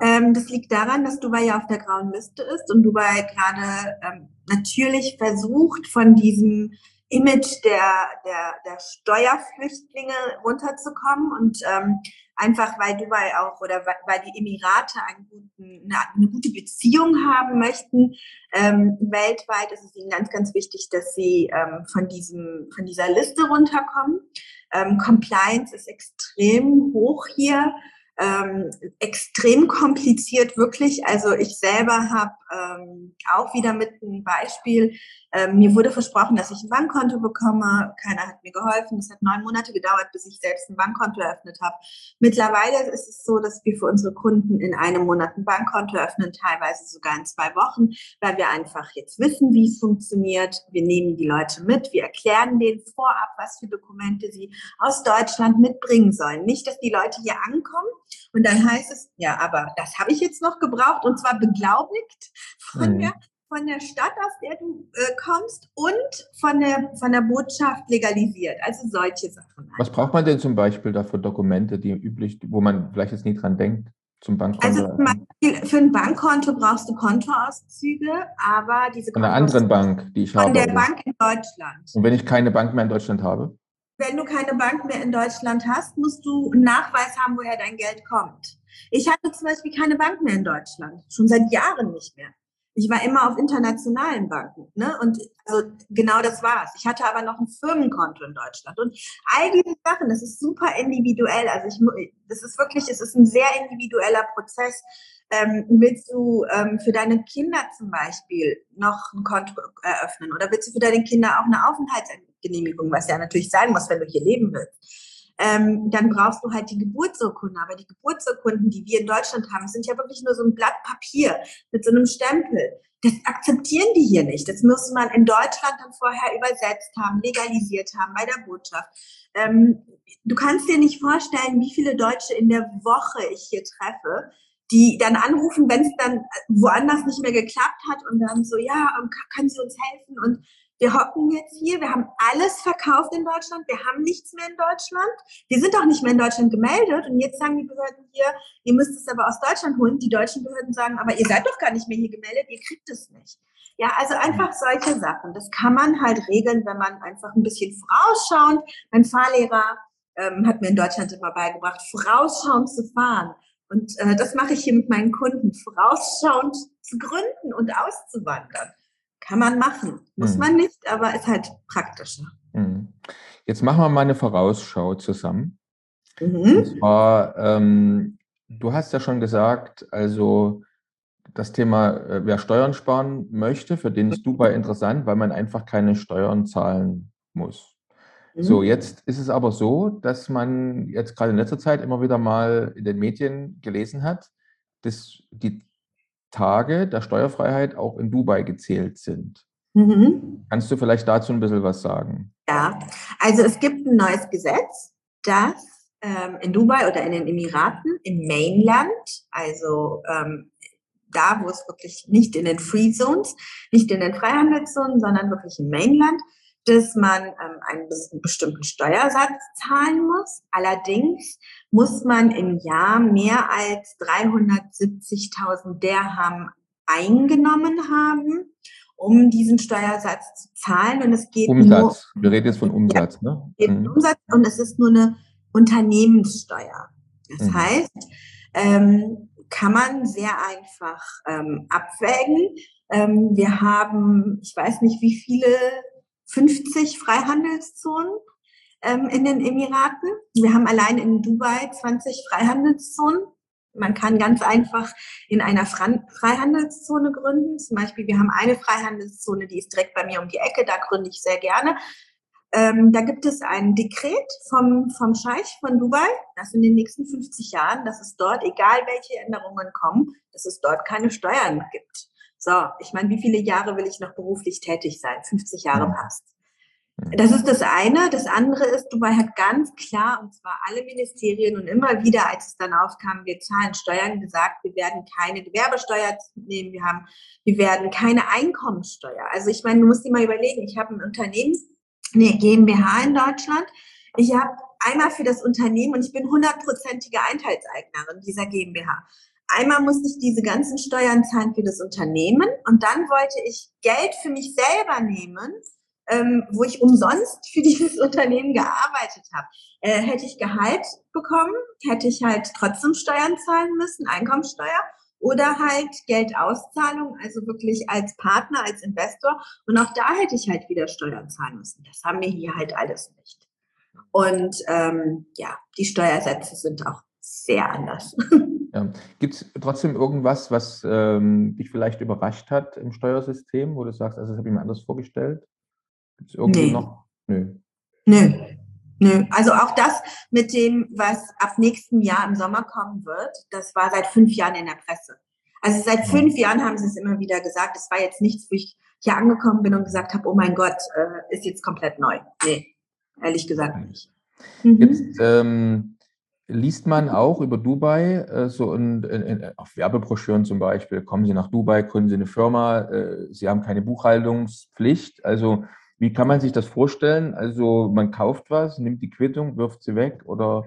[0.00, 3.98] Ähm, das liegt daran, dass Dubai ja auf der grauen Liste ist und Dubai gerade
[4.02, 6.72] ähm, natürlich versucht, von diesem
[7.10, 11.98] Image der, der, der Steuerflüchtlinge runterzukommen und ähm,
[12.36, 18.14] einfach weil Dubai auch oder weil die Emirate guten, eine, eine gute Beziehung haben möchten.
[18.54, 23.12] Ähm, weltweit ist es ihnen ganz, ganz wichtig, dass sie ähm, von, diesem, von dieser
[23.12, 24.20] Liste runterkommen.
[24.72, 27.74] Ähm, Compliance ist extrem hoch hier
[28.20, 31.06] ähm, extrem kompliziert, wirklich.
[31.06, 34.94] Also ich selber habe ähm, auch wieder mit einem Beispiel,
[35.32, 37.94] ähm, mir wurde versprochen, dass ich ein Bankkonto bekomme.
[38.02, 38.98] Keiner hat mir geholfen.
[38.98, 41.76] Es hat neun Monate gedauert, bis ich selbst ein Bankkonto eröffnet habe.
[42.18, 46.32] Mittlerweile ist es so, dass wir für unsere Kunden in einem Monat ein Bankkonto öffnen,
[46.32, 50.56] teilweise sogar in zwei Wochen, weil wir einfach jetzt wissen, wie es funktioniert.
[50.72, 55.58] Wir nehmen die Leute mit, wir erklären denen vorab, was für Dokumente sie aus Deutschland
[55.58, 56.44] mitbringen sollen.
[56.44, 57.88] Nicht, dass die Leute hier ankommen
[58.32, 62.30] und dann heißt es, ja, aber das habe ich jetzt noch gebraucht und zwar beglaubigt
[62.60, 62.98] von, mhm.
[63.00, 63.12] der,
[63.48, 68.56] von der Stadt, aus der du äh, kommst und von der, von der Botschaft legalisiert.
[68.62, 69.70] Also solche Sachen.
[69.78, 73.24] Was braucht man denn zum Beispiel da für Dokumente, die üblich, wo man vielleicht jetzt
[73.24, 73.88] nie dran denkt?
[74.20, 74.66] Zum Bankkonto?
[74.66, 80.12] Also zum Beispiel für ein Bankkonto brauchst du Kontoauszüge, aber diese Von einer anderen Bank,
[80.14, 80.58] die ich von habe.
[80.58, 81.90] Von der Bank in Deutschland.
[81.94, 83.56] Und wenn ich keine Bank mehr in Deutschland habe?
[84.00, 87.76] Wenn du keine Bank mehr in Deutschland hast, musst du einen Nachweis haben, woher dein
[87.76, 88.58] Geld kommt.
[88.90, 92.30] Ich hatte zum Beispiel keine Bank mehr in Deutschland, schon seit Jahren nicht mehr.
[92.74, 94.96] Ich war immer auf internationalen Banken, ne?
[95.02, 96.70] Und also genau das war's.
[96.78, 98.96] Ich hatte aber noch ein Firmenkonto in Deutschland und
[99.36, 100.08] all diese Sachen.
[100.08, 101.48] Das ist super individuell.
[101.48, 104.82] Also ich, das ist wirklich, es ist ein sehr individueller Prozess.
[105.30, 110.68] Ähm, willst du ähm, für deine Kinder zum Beispiel noch ein Konto eröffnen oder willst
[110.68, 111.66] du für deine Kinder auch eine
[112.40, 115.10] Aufenthaltsgenehmigung, was ja natürlich sein muss, wenn du hier leben willst?
[115.40, 117.58] ähm, dann brauchst du halt die Geburtsurkunde.
[117.60, 120.74] Aber die Geburtsurkunden, die wir in Deutschland haben, sind ja wirklich nur so ein Blatt
[120.84, 121.40] Papier
[121.72, 122.78] mit so einem Stempel.
[123.02, 124.46] Das akzeptieren die hier nicht.
[124.46, 128.88] Das muss man in Deutschland dann vorher übersetzt haben, legalisiert haben bei der Botschaft.
[129.34, 129.82] Ähm,
[130.24, 134.30] du kannst dir nicht vorstellen, wie viele Deutsche in der Woche ich hier treffe,
[134.70, 138.90] die dann anrufen, wenn es dann woanders nicht mehr geklappt hat und dann so, ja,
[139.34, 140.16] kann sie uns helfen?
[140.22, 140.44] Und
[140.80, 144.56] wir hocken jetzt hier, wir haben alles verkauft in Deutschland, wir haben nichts mehr in
[144.56, 145.12] Deutschland,
[145.48, 148.24] wir sind auch nicht mehr in Deutschland gemeldet und jetzt sagen die Behörden hier,
[148.64, 149.98] ihr müsst es aber aus Deutschland holen.
[149.98, 152.88] Die deutschen Behörden sagen, aber ihr seid doch gar nicht mehr hier gemeldet, ihr kriegt
[152.88, 153.38] es nicht.
[153.76, 155.34] Ja, also einfach solche Sachen.
[155.34, 158.60] Das kann man halt regeln, wenn man einfach ein bisschen vorausschauend.
[158.90, 159.78] Mein Fahrlehrer
[160.16, 163.34] ähm, hat mir in Deutschland immer beigebracht, vorausschauend zu fahren.
[163.68, 168.72] Und äh, das mache ich hier mit meinen Kunden, vorausschauend zu gründen und auszuwandern.
[169.30, 170.00] Kann man machen.
[170.16, 170.40] Muss mhm.
[170.40, 172.24] man nicht, aber ist halt praktischer.
[172.52, 172.88] Mhm.
[173.46, 175.56] Jetzt machen wir mal eine Vorausschau zusammen.
[176.20, 176.64] Mhm.
[176.64, 180.62] Zwar, ähm, du hast ja schon gesagt, also
[181.32, 185.64] das Thema, äh, wer Steuern sparen möchte, für den ist Dubai interessant, weil man einfach
[185.64, 187.76] keine Steuern zahlen muss.
[188.34, 188.64] So, mhm.
[188.64, 192.72] jetzt ist es aber so, dass man jetzt gerade in letzter Zeit immer wieder mal
[192.74, 194.28] in den Medien gelesen hat,
[194.82, 195.69] dass die
[196.30, 199.44] Tage der Steuerfreiheit auch in Dubai gezählt sind.
[199.74, 200.46] Mhm.
[200.50, 202.32] Kannst du vielleicht dazu ein bisschen was sagen?
[202.48, 202.78] Ja,
[203.18, 208.26] also es gibt ein neues Gesetz, das ähm, in Dubai oder in den Emiraten, im
[208.26, 208.90] Mainland,
[209.30, 210.50] also ähm,
[211.12, 213.36] da, wo es wirklich nicht in den Free Zones,
[213.72, 216.20] nicht in den Freihandelszonen, sondern wirklich im Mainland,
[216.66, 217.88] dass man ähm, einen
[218.20, 220.42] bestimmten Steuersatz zahlen muss.
[220.50, 221.38] Allerdings
[221.70, 226.50] muss man im Jahr mehr als 370.000 Dirham
[226.86, 228.52] eingenommen haben,
[228.96, 231.02] um diesen Steuersatz zu zahlen.
[231.02, 232.08] Und es geht Umsatz.
[232.14, 233.54] Nur, Wir reden jetzt von Umsatz, ja, ne?
[233.58, 233.90] Mhm.
[233.94, 235.16] Umsatz und es ist nur eine
[235.52, 236.90] Unternehmenssteuer.
[237.38, 237.54] Das mhm.
[237.54, 237.92] heißt,
[238.54, 242.54] ähm, kann man sehr einfach ähm, abwägen.
[242.90, 245.46] Ähm, wir haben, ich weiß nicht, wie viele
[246.32, 248.12] 50 Freihandelszonen
[248.82, 250.10] ähm, in den Emiraten.
[250.34, 253.22] Wir haben allein in Dubai 20 Freihandelszonen.
[253.74, 254.92] Man kann ganz einfach
[255.28, 257.58] in einer Freihandelszone gründen.
[257.58, 260.76] Zum Beispiel, wir haben eine Freihandelszone, die ist direkt bei mir um die Ecke, da
[260.78, 261.76] gründe ich sehr gerne.
[262.52, 267.06] Ähm, da gibt es ein Dekret vom, vom Scheich von Dubai, dass in den nächsten
[267.06, 272.08] 50 Jahren, dass es dort, egal welche Änderungen kommen, dass es dort keine Steuern gibt.
[272.42, 275.22] So, ich meine, wie viele Jahre will ich noch beruflich tätig sein?
[275.28, 276.24] 50 Jahre passt.
[277.12, 278.08] Das ist das eine.
[278.10, 282.48] Das andere ist, Dubai hat ganz klar, und zwar alle Ministerien und immer wieder, als
[282.48, 287.06] es dann aufkam, wir zahlen Steuern, gesagt, wir werden keine Gewerbesteuer nehmen, wir haben,
[287.44, 289.26] wir werden keine Einkommensteuer.
[289.32, 291.54] Also ich meine, du musst dir mal überlegen, ich habe ein Unternehmen,
[292.14, 293.66] eine GmbH in Deutschland.
[294.16, 299.06] Ich habe einmal für das Unternehmen und ich bin hundertprozentige Einteilseignerin dieser GmbH.
[299.56, 304.14] Einmal musste ich diese ganzen Steuern zahlen für das Unternehmen und dann wollte ich Geld
[304.22, 305.52] für mich selber nehmen
[306.10, 309.46] ähm, wo ich umsonst für dieses Unternehmen gearbeitet habe.
[309.80, 311.54] Äh, hätte ich Gehalt bekommen,
[311.88, 314.82] hätte ich halt trotzdem Steuern zahlen müssen, Einkommensteuer
[315.20, 319.40] oder halt Geldauszahlung, also wirklich als Partner, als Investor.
[319.66, 321.84] Und auch da hätte ich halt wieder Steuern zahlen müssen.
[321.84, 323.38] Das haben wir hier halt alles nicht.
[324.12, 328.16] Und ähm, ja, die Steuersätze sind auch sehr anders.
[328.72, 328.92] Ja.
[329.18, 334.18] Gibt es trotzdem irgendwas, was ähm, dich vielleicht überrascht hat im Steuersystem, wo du sagst,
[334.18, 335.46] also das habe ich mir anders vorgestellt?
[336.18, 336.72] Gibt es irgendwie nee.
[336.72, 337.04] noch?
[337.26, 337.54] Nö.
[338.06, 338.32] Nö.
[339.00, 339.24] Nö.
[339.30, 343.90] Also auch das mit dem, was ab nächstem Jahr im Sommer kommen wird, das war
[343.90, 345.16] seit fünf Jahren in der Presse.
[345.62, 347.76] Also seit fünf Jahren haben sie es immer wieder gesagt.
[347.76, 350.76] Das war jetzt nichts, wo ich hier angekommen bin und gesagt habe, oh mein Gott,
[350.94, 352.18] äh, ist jetzt komplett neu.
[352.44, 352.74] Nee,
[353.22, 354.10] ehrlich gesagt nicht.
[354.62, 354.80] Mhm.
[354.80, 355.96] Jetzt ähm,
[356.50, 361.24] liest man auch über Dubai, äh, so in, in, in, auf Werbebroschüren zum Beispiel, kommen
[361.24, 365.24] Sie nach Dubai, gründen Sie eine Firma, äh, Sie haben keine Buchhaltungspflicht.
[365.24, 365.64] Also
[365.98, 367.34] wie kann man sich das vorstellen?
[367.34, 370.64] Also man kauft was, nimmt die Quittung, wirft sie weg oder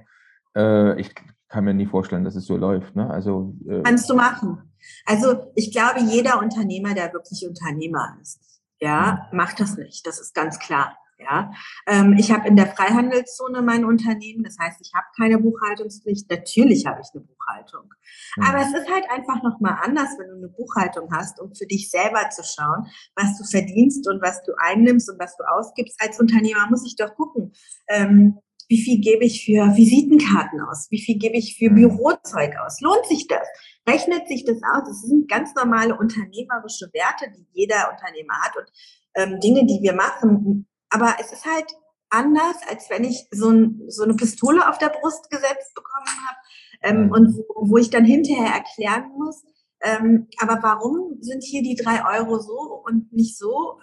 [0.56, 1.14] äh, ich
[1.50, 2.96] kann mir nie vorstellen, dass es so läuft.
[2.96, 3.10] Ne?
[3.10, 4.74] Also, äh, Kannst du machen.
[5.06, 8.40] Also ich glaube, jeder Unternehmer, der wirklich Unternehmer ist,
[8.80, 9.38] ja, mhm.
[9.38, 10.06] macht das nicht.
[10.06, 10.98] Das ist ganz klar.
[11.24, 11.52] Ja,
[11.88, 16.30] ähm, ich habe in der Freihandelszone mein Unternehmen, das heißt, ich habe keine Buchhaltungspflicht.
[16.30, 17.94] Natürlich habe ich eine Buchhaltung,
[18.36, 18.44] mhm.
[18.44, 21.66] aber es ist halt einfach noch mal anders, wenn du eine Buchhaltung hast, um für
[21.66, 25.96] dich selber zu schauen, was du verdienst und was du einnimmst und was du ausgibst.
[26.02, 27.54] Als Unternehmer muss ich doch gucken,
[27.88, 31.76] ähm, wie viel gebe ich für Visitenkarten aus, wie viel gebe ich für mhm.
[31.76, 32.82] Bürozeug aus.
[32.82, 33.48] Lohnt sich das?
[33.88, 34.88] Rechnet sich das aus?
[34.88, 38.72] Das sind ganz normale unternehmerische Werte, die jeder Unternehmer hat und
[39.16, 41.66] ähm, Dinge, die wir machen, aber es ist halt
[42.10, 46.38] anders, als wenn ich so, ein, so eine Pistole auf der Brust gesetzt bekommen habe
[46.84, 47.12] ähm, mhm.
[47.12, 49.44] und wo, wo, ich dann hinterher erklären muss,
[49.82, 53.80] ähm, aber warum sind hier die drei Euro so und nicht so?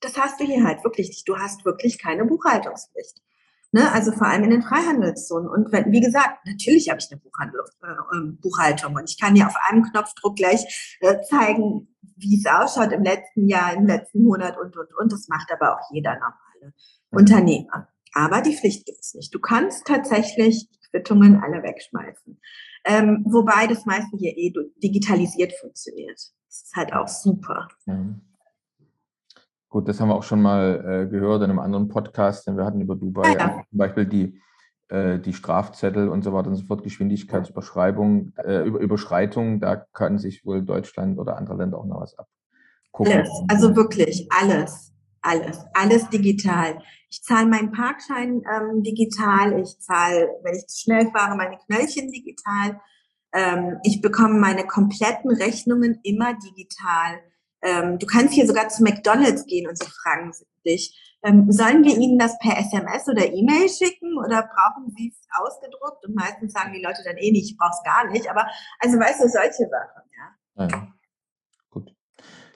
[0.00, 1.28] Das hast du hier halt wirklich nicht.
[1.28, 3.20] Du hast wirklich keine Buchhaltungspflicht.
[3.70, 3.90] Ne?
[3.92, 5.48] Also vor allem in den Freihandelszonen.
[5.48, 9.46] Und wenn, wie gesagt, natürlich habe ich eine äh, ähm, Buchhaltung und ich kann dir
[9.46, 14.56] auf einem Knopfdruck gleich äh, zeigen, wie es ausschaut im letzten Jahr, im letzten Monat
[14.58, 15.12] und, und, und.
[15.12, 16.34] Das macht aber auch jeder noch.
[17.10, 17.88] Unternehmer.
[18.14, 19.34] Aber die Pflicht gibt es nicht.
[19.34, 22.40] Du kannst tatsächlich Quittungen alle wegschmeißen.
[22.84, 26.18] Ähm, wobei das meiste hier eh digitalisiert funktioniert.
[26.46, 27.68] Das ist halt auch super.
[27.86, 28.04] Ja.
[29.68, 32.64] Gut, das haben wir auch schon mal äh, gehört in einem anderen Podcast, denn wir
[32.64, 33.64] hatten über Dubai ja, ja.
[33.68, 34.40] zum Beispiel die,
[34.88, 40.18] äh, die Strafzettel und so weiter und so fort, Geschwindigkeitsüberschreibung, äh, Über Überschreitung, da kann
[40.18, 43.14] sich wohl Deutschland oder andere Länder auch noch was abgucken.
[43.14, 44.93] Alles, also wirklich alles
[45.24, 46.82] alles, alles digital.
[47.08, 52.12] Ich zahle meinen Parkschein ähm, digital, ich zahle, wenn ich zu schnell fahre, meine Knöllchen
[52.12, 52.80] digital.
[53.32, 57.20] Ähm, ich bekomme meine kompletten Rechnungen immer digital.
[57.62, 60.32] Ähm, du kannst hier sogar zu McDonald's gehen und sie fragen
[60.66, 65.26] dich, ähm, sollen wir Ihnen das per SMS oder E-Mail schicken oder brauchen Sie es
[65.40, 66.04] ausgedruckt?
[66.06, 68.28] Und meistens sagen die Leute dann eh nicht, ich brauche es gar nicht.
[68.28, 68.46] Aber
[68.78, 70.66] also weißt du, solche Sachen, ja.
[70.66, 70.94] ja.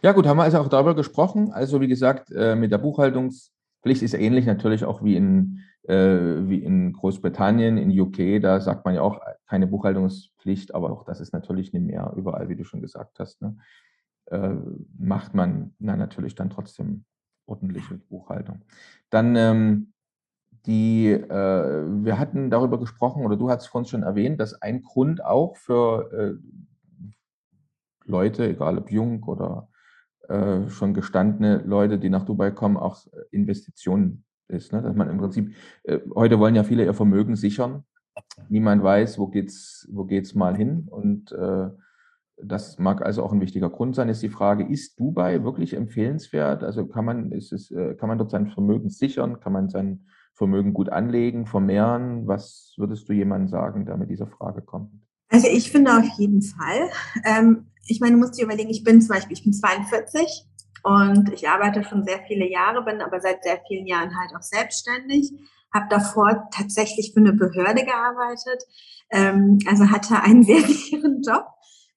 [0.03, 1.51] Ja, gut, haben wir also auch darüber gesprochen.
[1.53, 6.63] Also, wie gesagt, äh, mit der Buchhaltungspflicht ist ähnlich natürlich auch wie in, äh, wie
[6.63, 8.41] in Großbritannien, in UK.
[8.41, 12.49] Da sagt man ja auch keine Buchhaltungspflicht, aber auch das ist natürlich nicht mehr überall,
[12.49, 13.43] wie du schon gesagt hast.
[13.43, 13.57] Ne?
[14.27, 14.55] Äh,
[14.97, 17.05] macht man na, natürlich dann trotzdem
[17.47, 18.63] ordentliche Buchhaltung.
[19.11, 19.93] Dann ähm,
[20.67, 25.25] die, äh, wir hatten darüber gesprochen, oder du hast vorhin schon erwähnt, dass ein Grund
[25.25, 26.69] auch für äh,
[28.05, 29.69] Leute, egal ob jung oder
[30.29, 34.73] äh, schon gestandene Leute, die nach Dubai kommen, auch Investitionen ist.
[34.73, 34.83] Ne?
[34.83, 37.85] Dass man im Prinzip, äh, heute wollen ja viele ihr Vermögen sichern.
[38.49, 40.87] Niemand weiß, wo geht's, wo geht's mal hin.
[40.91, 41.69] Und äh,
[42.43, 44.09] das mag also auch ein wichtiger Grund sein.
[44.09, 46.63] Ist die Frage, ist Dubai wirklich empfehlenswert?
[46.63, 49.41] Also kann man, ist es, äh, kann man dort sein Vermögen sichern?
[49.41, 52.27] Kann man sein Vermögen gut anlegen, vermehren?
[52.27, 54.91] Was würdest du jemandem sagen, der mit dieser Frage kommt?
[55.31, 56.91] Also ich finde auf jeden Fall.
[57.25, 60.45] Ähm, ich meine, du musst dir überlegen, ich bin zum Beispiel, ich bin 42
[60.83, 64.43] und ich arbeite schon sehr viele Jahre, bin aber seit sehr vielen Jahren halt auch
[64.43, 65.33] selbstständig,
[65.73, 68.63] habe davor tatsächlich für eine Behörde gearbeitet,
[69.11, 71.47] ähm, also hatte einen sehr sicheren Job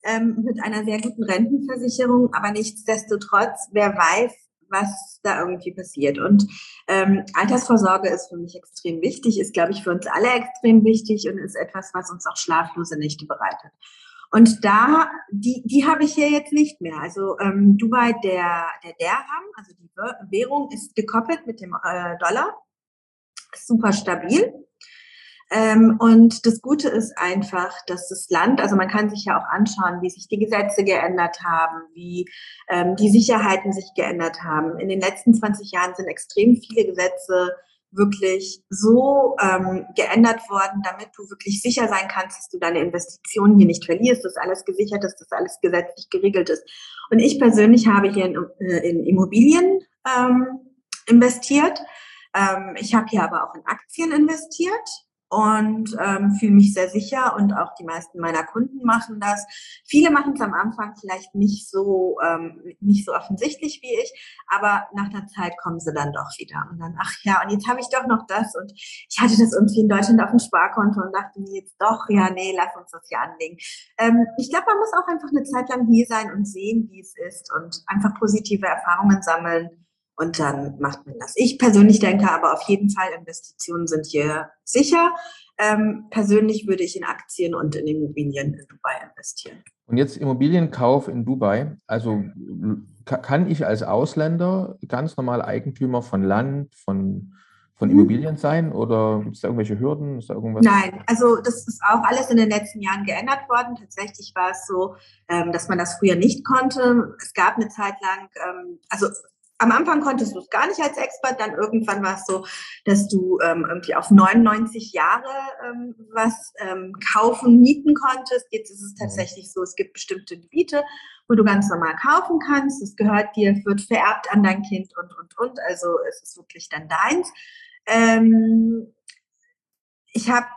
[0.04, 4.34] ähm, mit einer sehr guten Rentenversicherung, aber nichtsdestotrotz, wer weiß,
[4.70, 6.18] was da irgendwie passiert.
[6.18, 6.48] Und
[6.88, 11.28] ähm, Altersvorsorge ist für mich extrem wichtig, ist, glaube ich, für uns alle extrem wichtig
[11.30, 13.72] und ist etwas, was uns auch schlaflose Nächte bereitet.
[14.32, 16.98] Und da, die, die habe ich hier jetzt nicht mehr.
[17.00, 19.90] Also ähm, Dubai, der, der Dirham, also die
[20.32, 22.58] Währung ist gekoppelt mit dem äh, Dollar,
[23.54, 24.54] super stabil.
[25.54, 29.46] Ähm, und das Gute ist einfach, dass das Land, also man kann sich ja auch
[29.52, 32.26] anschauen, wie sich die Gesetze geändert haben, wie
[32.70, 34.80] ähm, die Sicherheiten sich geändert haben.
[34.80, 37.52] In den letzten 20 Jahren sind extrem viele Gesetze
[37.92, 43.58] wirklich so ähm, geändert worden, damit du wirklich sicher sein kannst, dass du deine Investitionen
[43.58, 46.64] hier nicht verlierst, dass alles gesichert ist, dass alles gesetzlich geregelt ist.
[47.10, 50.60] Und ich persönlich habe hier in, äh, in Immobilien ähm,
[51.08, 51.80] investiert.
[52.34, 54.88] Ähm, ich habe hier aber auch in Aktien investiert
[55.32, 59.48] und ähm, fühle mich sehr sicher und auch die meisten meiner Kunden machen das.
[59.88, 64.90] Viele machen es am Anfang vielleicht nicht so ähm, nicht so offensichtlich wie ich, aber
[64.94, 67.80] nach einer Zeit kommen sie dann doch wieder und dann ach ja und jetzt habe
[67.80, 71.16] ich doch noch das und ich hatte das irgendwie in Deutschland auf dem Sparkonto und
[71.16, 73.56] dachte mir jetzt doch ja nee lass uns das hier anlegen.
[74.00, 77.00] Ähm, ich glaube man muss auch einfach eine Zeit lang hier sein und sehen wie
[77.00, 79.82] es ist und einfach positive Erfahrungen sammeln
[80.22, 81.34] und dann macht man das.
[81.36, 85.12] Ich persönlich denke aber auf jeden Fall, Investitionen sind hier sicher.
[85.58, 89.64] Ähm, persönlich würde ich in Aktien und in Immobilien in Dubai investieren.
[89.88, 91.76] Und jetzt Immobilienkauf in Dubai.
[91.88, 92.24] Also
[93.06, 97.34] kann ich als Ausländer ganz normal Eigentümer von Land, von,
[97.76, 97.96] von mhm.
[97.96, 100.20] Immobilien sein oder gibt es da irgendwelche Hürden?
[100.20, 100.64] Ist da irgendwas?
[100.64, 103.76] Nein, also das ist auch alles in den letzten Jahren geändert worden.
[103.76, 104.96] Tatsächlich war es so,
[105.28, 107.16] ähm, dass man das früher nicht konnte.
[107.20, 109.08] Es gab eine Zeit lang, ähm, also
[109.62, 112.46] am Anfang konntest du es gar nicht als Expert, dann irgendwann war es so,
[112.86, 115.30] dass du ähm, irgendwie auf 99 Jahre
[115.64, 118.48] ähm, was ähm, kaufen, mieten konntest.
[118.50, 120.84] Jetzt ist es tatsächlich so, es gibt bestimmte Gebiete,
[121.30, 122.82] wo du ganz normal kaufen kannst.
[122.82, 125.60] Es gehört dir, wird vererbt an dein Kind und, und, und.
[125.68, 127.32] Also es ist wirklich dann deins.
[127.86, 128.94] Ähm,
[130.14, 130.48] ich habe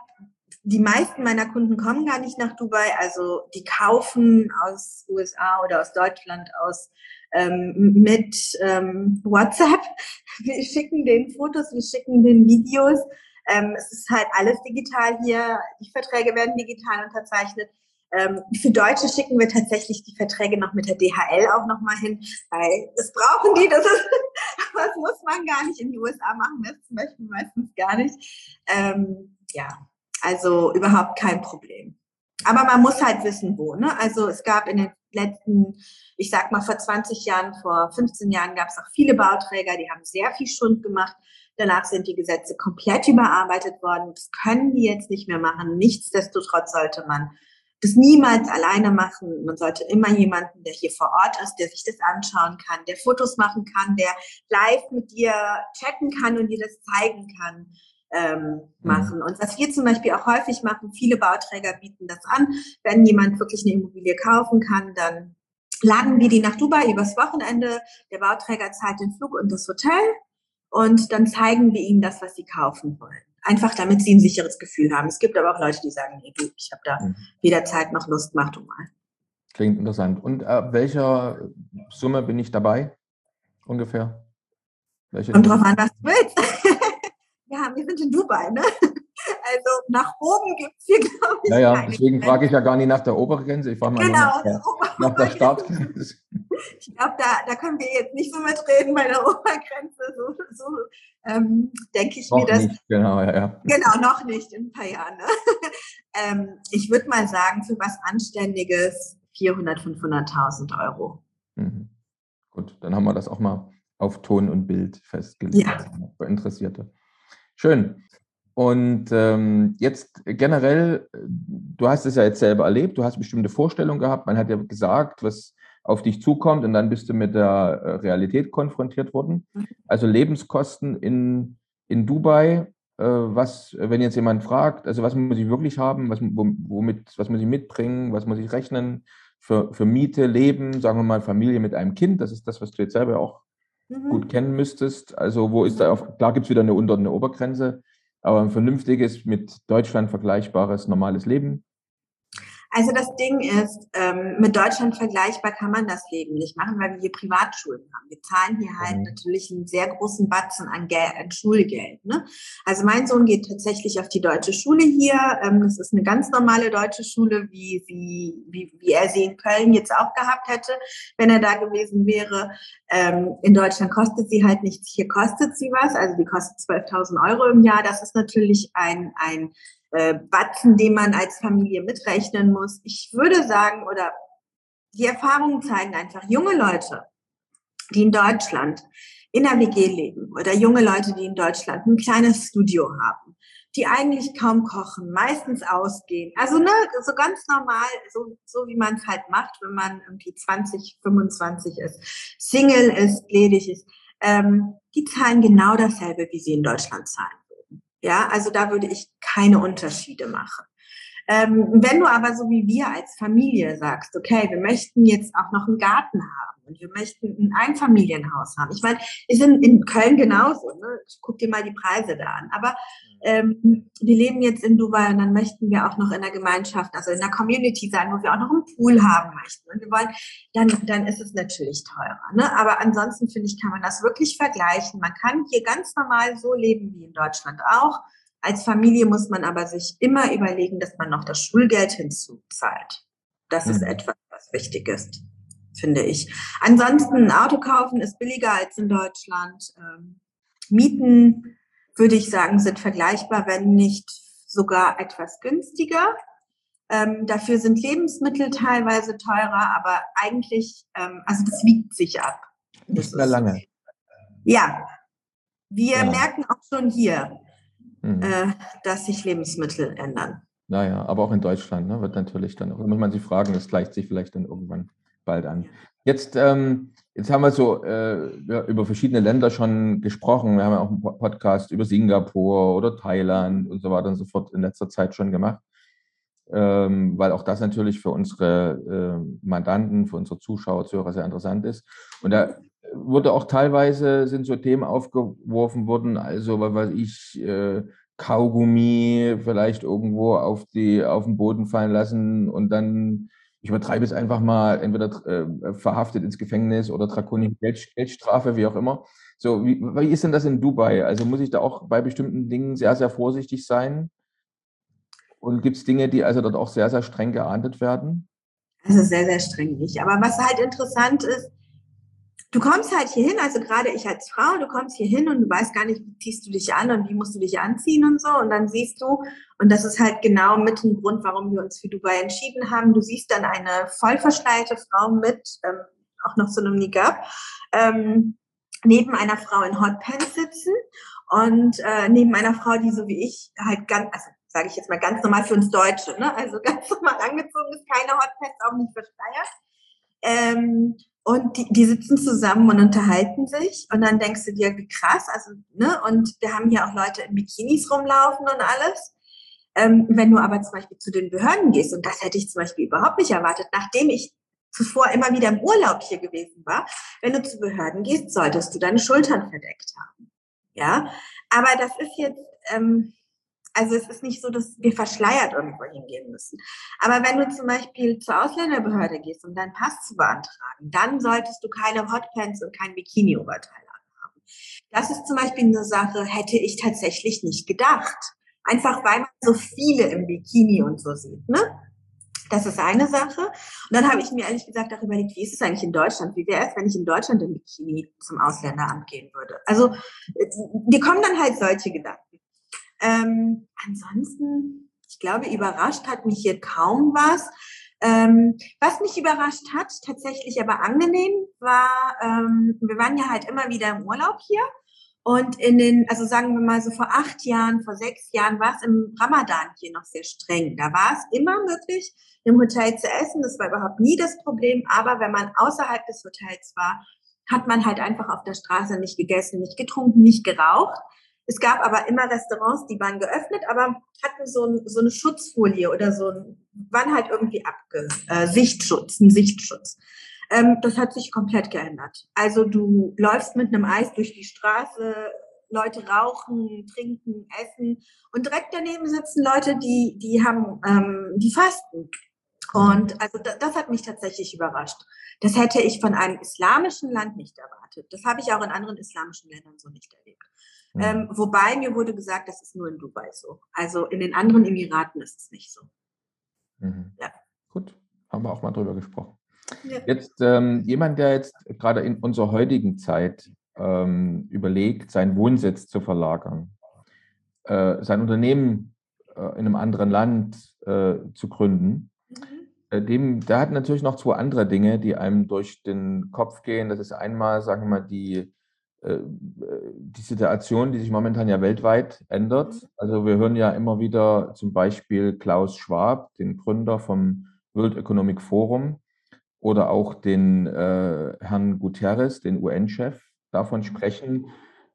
[0.67, 5.79] die meisten meiner Kunden kommen gar nicht nach Dubai, also die kaufen aus USA oder
[5.79, 6.89] aus Deutschland, aus
[7.35, 9.81] ähm, mit ähm, WhatsApp.
[10.39, 12.99] Wir schicken den Fotos, wir schicken den Videos.
[13.47, 15.59] Ähm, es ist halt alles digital hier.
[15.79, 17.69] Die Verträge werden digital unterzeichnet.
[18.11, 22.19] Ähm, für Deutsche schicken wir tatsächlich die Verträge noch mit der DHL auch nochmal hin,
[22.49, 23.69] weil das brauchen die.
[23.69, 24.09] Das, ist,
[24.73, 26.61] das muss man gar nicht in die USA machen.
[26.63, 28.59] Das möchten wir meistens gar nicht.
[28.67, 29.69] Ähm, ja,
[30.21, 31.97] also überhaupt kein Problem.
[32.43, 33.75] Aber man muss halt wissen, wo.
[33.75, 33.97] Ne?
[33.99, 35.75] Also es gab in den letzten,
[36.17, 39.89] ich sag mal vor 20 Jahren, vor 15 Jahren gab es auch viele Bauträger, die
[39.89, 41.15] haben sehr viel Schund gemacht.
[41.57, 44.11] Danach sind die Gesetze komplett überarbeitet worden.
[44.13, 45.77] Das können die jetzt nicht mehr machen.
[45.77, 47.31] Nichtsdestotrotz sollte man
[47.81, 49.45] das niemals alleine machen.
[49.45, 52.97] Man sollte immer jemanden, der hier vor Ort ist, der sich das anschauen kann, der
[52.97, 54.13] Fotos machen kann, der
[54.49, 55.33] live mit dir
[55.77, 57.67] chatten kann und dir das zeigen kann
[58.11, 58.61] ähm, mhm.
[58.81, 59.21] machen.
[59.21, 62.47] Und was wir zum Beispiel auch häufig machen, viele Bauträger bieten das an.
[62.83, 65.35] Wenn jemand wirklich eine Immobilie kaufen kann, dann
[65.81, 67.79] laden wir die nach Dubai übers Wochenende.
[68.11, 70.01] Der Bauträger zahlt den Flug und das Hotel
[70.69, 73.21] und dann zeigen wir ihnen das, was sie kaufen wollen.
[73.43, 75.07] Einfach damit sie ein sicheres Gefühl haben.
[75.07, 77.15] Es gibt aber auch Leute, die sagen, nee, du, ich habe da mhm.
[77.41, 78.87] weder Zeit noch Lust, mach du mal.
[79.53, 80.21] Klingt interessant.
[80.23, 81.39] Und ab äh, welcher
[81.89, 82.91] Summe bin ich dabei?
[83.65, 84.25] Ungefähr?
[85.11, 86.54] Welche Kommt drauf an, was du willst
[87.55, 88.61] ja, wir sind in Dubai, ne?
[89.27, 91.49] Also nach oben gibt es hier, glaube ich.
[91.49, 94.19] Naja, ja, deswegen frage ich ja gar nicht nach der Obergrenze, ich frage mal genau,
[94.19, 94.61] nach, der,
[94.99, 96.15] nach der Startgrenze.
[96.79, 100.03] Ich glaube, da, da können wir jetzt nicht so mitreden bei der Obergrenze.
[100.15, 100.65] So, so
[101.25, 102.63] ähm, denke ich noch mir das.
[102.63, 103.61] Nicht, genau, ja, ja.
[103.65, 105.17] Genau, noch nicht in ein paar Jahren.
[105.17, 105.23] Ne?
[106.13, 111.23] ähm, ich würde mal sagen, für was Anständiges 400.000, 500.000 Euro.
[111.55, 111.89] Mhm.
[112.51, 115.85] Gut, dann haben wir das auch mal auf Ton und Bild festgelegt ja.
[116.17, 116.91] für Interessierte.
[117.55, 118.03] Schön.
[118.53, 123.99] Und ähm, jetzt generell, du hast es ja jetzt selber erlebt, du hast bestimmte Vorstellungen
[123.99, 127.43] gehabt, man hat ja gesagt, was auf dich zukommt und dann bist du mit der
[127.43, 129.45] äh, Realität konfrontiert worden.
[129.53, 129.67] Mhm.
[129.87, 131.57] Also Lebenskosten in,
[131.89, 136.19] in Dubai, äh, was, wenn jetzt jemand fragt, also was muss ich wirklich haben, was,
[136.21, 139.03] womit, was muss ich mitbringen, was muss ich rechnen
[139.39, 142.71] für, für Miete, Leben, sagen wir mal Familie mit einem Kind, das ist das, was
[142.71, 143.41] du jetzt selber auch
[143.89, 144.09] mhm.
[144.09, 145.17] gut kennen müsstest.
[145.17, 147.81] Also wo ist da, auf, klar gibt es wieder eine Unter- und eine Obergrenze,
[148.21, 151.63] aber ein vernünftiges, mit Deutschland vergleichbares, normales Leben?
[152.77, 156.95] Also das Ding ist, ähm, mit Deutschland vergleichbar kann man das Leben nicht machen, weil
[156.95, 158.09] wir hier Privatschulen haben.
[158.09, 159.03] Wir zahlen hier halt mhm.
[159.03, 162.03] natürlich einen sehr großen Batzen an, Geld, an Schulgeld.
[162.03, 162.25] Ne?
[162.65, 165.15] Also mein Sohn geht tatsächlich auf die deutsche Schule hier.
[165.41, 169.37] Ähm, das ist eine ganz normale deutsche Schule, wie, wie, wie, wie er sie in
[169.37, 170.73] Köln jetzt auch gehabt hätte,
[171.17, 172.51] wenn er da gewesen wäre.
[172.91, 175.95] Ähm, in Deutschland kostet sie halt nichts, hier kostet sie was.
[175.95, 177.83] Also die kostet 12.000 Euro im Jahr.
[177.83, 179.53] Das ist natürlich ein, ein
[179.95, 182.81] äh, Batzen, den man als Familie mitrechnen muss.
[182.83, 184.11] Ich würde sagen, oder
[184.93, 187.03] die Erfahrungen zeigen einfach, junge Leute,
[187.93, 188.83] die in Deutschland
[189.31, 193.37] in der WG leben oder junge Leute, die in Deutschland ein kleines Studio haben,
[193.75, 196.33] die eigentlich kaum kochen, meistens ausgehen.
[196.35, 196.71] Also ne,
[197.05, 201.77] so ganz normal, so, so wie man es halt macht, wenn man irgendwie 20, 25
[201.79, 203.87] ist, Single ist, ledig ist.
[204.21, 207.37] Ähm, die zahlen genau dasselbe, wie sie in Deutschland zahlen.
[208.05, 210.63] Ja, also da würde ich keine Unterschiede machen.
[211.27, 215.51] Ähm, wenn du aber so wie wir als Familie sagst, okay, wir möchten jetzt auch
[215.51, 218.71] noch einen Garten haben und wir möchten ein Einfamilienhaus haben.
[218.75, 220.67] Ich meine, ist in, in Köln genauso.
[220.79, 220.99] Ne?
[221.21, 222.49] Guck dir mal die Preise da an.
[222.51, 222.75] Aber
[223.21, 226.93] ähm, wir leben jetzt in Dubai und dann möchten wir auch noch in der Gemeinschaft,
[226.93, 229.69] also in der Community sein, wo wir auch noch einen Pool haben möchten.
[229.71, 230.13] Und wir wollen,
[230.53, 232.21] dann, dann ist es natürlich teurer.
[232.35, 232.51] Ne?
[232.57, 234.99] Aber ansonsten finde ich, kann man das wirklich vergleichen.
[234.99, 237.99] Man kann hier ganz normal so leben wie in Deutschland auch.
[238.45, 243.03] Als Familie muss man aber sich immer überlegen, dass man noch das Schulgeld hinzuzahlt.
[243.49, 243.71] Das mhm.
[243.71, 245.23] ist etwas, was wichtig ist,
[245.75, 246.31] finde ich.
[246.61, 249.73] Ansonsten ein Auto kaufen ist billiger als in Deutschland.
[249.79, 250.19] Ähm,
[250.69, 251.57] Mieten
[251.95, 254.11] würde ich sagen, sind vergleichbar, wenn nicht
[254.45, 256.15] sogar etwas günstiger.
[256.89, 262.39] Ähm, dafür sind Lebensmittel teilweise teurer, aber eigentlich, ähm, also das wiegt sich ab.
[262.85, 263.63] Nicht mehr lange.
[264.43, 264.87] Ja,
[265.69, 266.05] wir ja.
[266.05, 267.41] merken auch schon hier,
[268.05, 268.21] mhm.
[268.21, 268.53] äh,
[268.83, 270.41] dass sich Lebensmittel ändern.
[270.67, 273.93] Naja, aber auch in Deutschland ne, wird natürlich dann, muss man sich fragen, das gleicht
[273.93, 274.89] sich vielleicht dann irgendwann
[275.23, 275.65] bald an.
[276.03, 278.27] Jetzt, ähm, jetzt haben wir so äh,
[278.67, 280.57] über verschiedene Länder schon gesprochen.
[280.57, 284.25] Wir haben ja auch einen Podcast über Singapur oder Thailand und so weiter und so
[284.25, 285.63] fort in letzter Zeit schon gemacht,
[286.51, 291.65] ähm, weil auch das natürlich für unsere äh, Mandanten, für unsere Zuschauer, Zuhörer sehr interessant
[291.65, 291.83] ist.
[292.21, 292.55] Und da
[292.93, 297.83] wurde auch teilweise sind so Themen aufgeworfen worden, also was weiß ich, äh,
[298.17, 303.29] Kaugummi vielleicht irgendwo auf die auf den Boden fallen lassen und dann
[303.65, 308.67] ich übertreibe es einfach mal, entweder äh, verhaftet ins Gefängnis oder drakonische Geld, Geldstrafe, wie
[308.67, 309.05] auch immer.
[309.39, 311.03] So, wie, wie ist denn das in Dubai?
[311.03, 314.11] Also muss ich da auch bei bestimmten Dingen sehr, sehr vorsichtig sein?
[315.39, 318.27] Und gibt es Dinge, die also dort auch sehr, sehr streng geahndet werden?
[318.83, 319.99] Also sehr, sehr streng nicht.
[319.99, 321.49] Aber was halt interessant ist,
[322.55, 325.41] du kommst halt hier hin, also gerade ich als Frau, du kommst hier hin und
[325.41, 328.05] du weißt gar nicht, wie ziehst du dich an und wie musst du dich anziehen
[328.05, 328.29] und so.
[328.29, 329.21] Und dann siehst du,
[329.59, 332.93] und das ist halt genau mit dem Grund, warum wir uns für Dubai entschieden haben,
[332.93, 335.81] du siehst dann eine vollverschleierte Frau mit, ähm,
[336.23, 337.25] auch noch so einem Niqab,
[337.73, 338.37] ähm,
[338.85, 340.73] neben einer Frau in Hotpants sitzen
[341.31, 344.89] und äh, neben einer Frau, die so wie ich halt ganz, also sage ich jetzt
[344.89, 346.33] mal ganz normal für uns Deutsche, ne?
[346.37, 349.49] also ganz normal angezogen ist, keine Hotpants, auch nicht verschleiert.
[350.21, 350.95] Ähm,
[351.25, 353.87] und die, die sitzen zusammen und unterhalten sich.
[353.91, 355.25] Und dann denkst du dir, wie krass.
[355.27, 355.99] Also, ne?
[356.07, 359.15] Und wir haben hier auch Leute in Bikinis rumlaufen und alles.
[359.73, 362.61] Ähm, wenn du aber zum Beispiel zu den Behörden gehst, und das hätte ich zum
[362.61, 364.33] Beispiel überhaupt nicht erwartet, nachdem ich
[364.71, 366.85] zuvor immer wieder im Urlaub hier gewesen war,
[367.23, 370.31] wenn du zu Behörden gehst, solltest du deine Schultern verdeckt haben.
[370.75, 371.11] Ja,
[371.49, 373.13] aber das ist jetzt, ähm,
[373.75, 376.57] also es ist nicht so, dass wir verschleiert irgendwo hingehen müssen.
[376.99, 381.63] Aber wenn du zum Beispiel zur Ausländerbehörde gehst, um deinen Pass zu beantragen, dann solltest
[381.63, 384.41] du keine Hotpants und kein Bikini-Oberteil haben.
[384.91, 388.17] Das ist zum Beispiel eine Sache, hätte ich tatsächlich nicht gedacht.
[388.63, 391.47] Einfach weil man so viele im Bikini und so sieht.
[391.49, 391.59] Ne?
[392.49, 393.41] Das ist eine Sache.
[393.41, 393.51] Und
[393.91, 396.35] dann habe ich mir ehrlich gesagt auch überlegt, wie ist es eigentlich in Deutschland?
[396.35, 399.59] Wie wäre es, wenn ich in Deutschland im Bikini zum Ausländeramt gehen würde?
[399.65, 399.93] Also,
[400.27, 402.39] dir kommen dann halt solche Gedanken.
[403.01, 407.49] Ähm, ansonsten, ich glaube, überrascht hat mich hier kaum was.
[408.01, 413.69] Ähm, was mich überrascht hat, tatsächlich aber angenehm, war, ähm, wir waren ja halt immer
[413.69, 414.61] wieder im Urlaub hier.
[415.23, 418.75] Und in den, also sagen wir mal so vor acht Jahren, vor sechs Jahren war
[418.75, 420.77] es im Ramadan hier noch sehr streng.
[420.77, 423.41] Da war es immer möglich, im Hotel zu essen.
[423.41, 424.83] Das war überhaupt nie das Problem.
[424.87, 427.03] Aber wenn man außerhalb des Hotels war,
[427.49, 430.99] hat man halt einfach auf der Straße nicht gegessen, nicht getrunken, nicht geraucht.
[431.47, 435.89] Es gab aber immer Restaurants, die waren geöffnet, aber hatten so, ein, so eine Schutzfolie
[435.89, 439.97] oder so ein, waren halt irgendwie abge, äh, Sichtschutz, ein Sichtschutz.
[440.49, 442.27] Ähm, das hat sich komplett geändert.
[442.33, 445.15] Also du läufst mit einem Eis durch die Straße,
[445.69, 452.09] Leute rauchen, trinken, essen und direkt daneben sitzen Leute, die, die haben, ähm, die fasten.
[452.73, 454.97] Und also das, das, hat mich tatsächlich überrascht.
[455.39, 458.07] Das hätte ich von einem islamischen Land nicht erwartet.
[458.11, 460.43] Das habe ich auch in anderen islamischen Ländern so nicht erlebt.
[460.95, 461.01] Mhm.
[461.01, 463.59] Ähm, wobei mir wurde gesagt, das ist nur in Dubai so.
[463.73, 465.81] Also in den anderen Emiraten ist es nicht so.
[466.79, 467.11] Mhm.
[467.19, 467.31] Ja.
[467.69, 467.93] Gut,
[468.29, 469.37] haben wir auch mal drüber gesprochen.
[469.83, 469.99] Ja.
[470.05, 475.99] Jetzt ähm, jemand, der jetzt gerade in unserer heutigen Zeit ähm, überlegt, seinen Wohnsitz zu
[475.99, 476.71] verlagern,
[477.65, 478.95] äh, sein Unternehmen
[479.35, 482.55] äh, in einem anderen Land äh, zu gründen, mhm.
[482.91, 486.89] Äh, dem, der hat natürlich noch zwei andere Dinge, die einem durch den Kopf gehen.
[486.89, 488.53] Das ist einmal, sagen wir mal, die,
[489.07, 492.73] die Situation, die sich momentan ja weltweit ändert.
[492.73, 492.87] Mhm.
[492.97, 498.41] Also wir hören ja immer wieder zum Beispiel Klaus Schwab, den Gründer vom World Economic
[498.41, 498.99] Forum,
[499.59, 503.85] oder auch den äh, Herrn Guterres, den UN-Chef, davon mhm.
[503.85, 504.45] sprechen.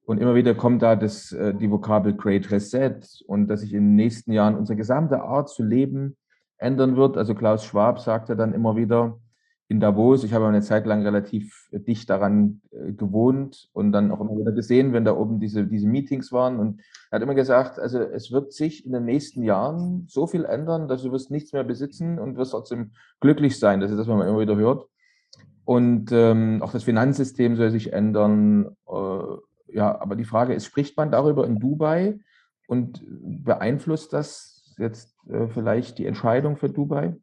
[0.04, 3.84] Und immer wieder kommt da das, äh, die Vokabel Great Reset und dass sich in
[3.84, 6.16] den nächsten Jahren unsere gesamte Art zu leben
[6.56, 7.16] ändern wird.
[7.16, 9.18] Also Klaus Schwab sagte dann immer wieder
[9.70, 14.20] in Davos, ich habe eine Zeit lang relativ dicht daran äh, gewohnt und dann auch
[14.20, 16.58] immer wieder gesehen, wenn da oben diese, diese Meetings waren.
[16.58, 20.44] Und er hat immer gesagt, also es wird sich in den nächsten Jahren so viel
[20.44, 22.90] ändern, dass du wirst nichts mehr besitzen und wirst trotzdem
[23.20, 23.78] glücklich sein.
[23.78, 24.88] Das ist das, was man immer wieder hört.
[25.64, 28.76] Und ähm, auch das Finanzsystem soll sich ändern.
[28.88, 32.18] Äh, ja, aber die Frage ist, spricht man darüber in Dubai
[32.66, 37.14] und beeinflusst das jetzt äh, vielleicht die Entscheidung für Dubai?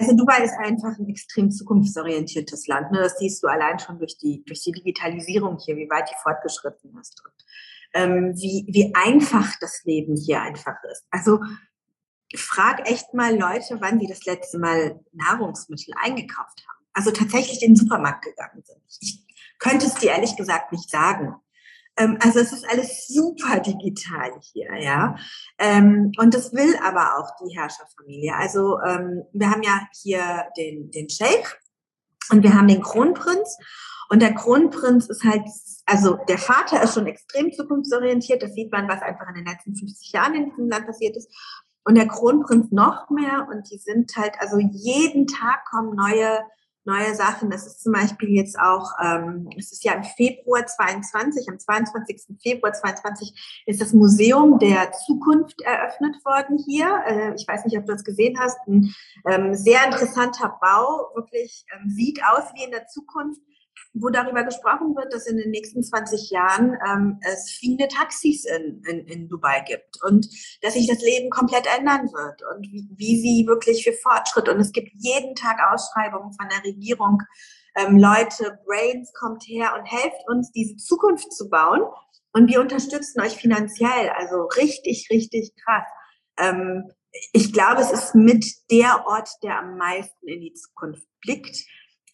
[0.00, 2.90] Also Dubai ist einfach ein extrem zukunftsorientiertes Land.
[2.90, 3.00] Ne?
[3.00, 6.98] Das siehst du allein schon durch die, durch die Digitalisierung hier, wie weit die fortgeschritten
[6.98, 7.44] ist und
[7.92, 11.04] ähm, wie, wie einfach das Leben hier einfach ist.
[11.10, 11.40] Also
[12.34, 16.86] frag echt mal Leute, wann die das letzte Mal Nahrungsmittel eingekauft haben.
[16.94, 18.80] Also tatsächlich in den Supermarkt gegangen sind.
[19.02, 19.22] Ich
[19.58, 21.34] könnte es dir ehrlich gesagt nicht sagen.
[21.96, 25.16] Ähm, also es ist alles super digital hier, ja.
[25.58, 28.34] Ähm, und das will aber auch die Herrscherfamilie.
[28.34, 31.56] Also ähm, wir haben ja hier den, den Sheikh
[32.30, 33.56] und wir haben den Kronprinz.
[34.08, 35.42] Und der Kronprinz ist halt,
[35.86, 38.42] also der Vater ist schon extrem zukunftsorientiert.
[38.42, 41.32] Das sieht man, was einfach in den letzten 50 Jahren in diesem Land passiert ist.
[41.84, 43.46] Und der Kronprinz noch mehr.
[43.50, 46.40] Und die sind halt, also jeden Tag kommen neue
[46.84, 47.50] neue Sachen.
[47.50, 52.36] Das ist zum Beispiel jetzt auch, ähm, es ist ja im Februar 22, am 22.
[52.42, 57.02] Februar 22 ist das Museum der Zukunft eröffnet worden hier.
[57.06, 58.58] Äh, ich weiß nicht, ob du das gesehen hast.
[58.66, 58.94] Ein
[59.26, 63.40] ähm, sehr interessanter Bau, wirklich ähm, sieht aus wie in der Zukunft
[63.92, 68.82] wo darüber gesprochen wird, dass in den nächsten 20 Jahren ähm, es viele Taxis in,
[68.88, 70.28] in, in Dubai gibt und
[70.62, 74.60] dass sich das Leben komplett ändern wird und wie, wie sie wirklich für Fortschritt und
[74.60, 77.22] es gibt jeden Tag Ausschreibungen von der Regierung.
[77.76, 81.82] Ähm, Leute, Brains kommt her und helft uns, diese Zukunft zu bauen
[82.32, 84.10] und wir unterstützen euch finanziell.
[84.10, 85.86] Also richtig, richtig krass.
[86.38, 86.90] Ähm,
[87.32, 91.64] ich glaube, es ist mit der Ort, der am meisten in die Zukunft blickt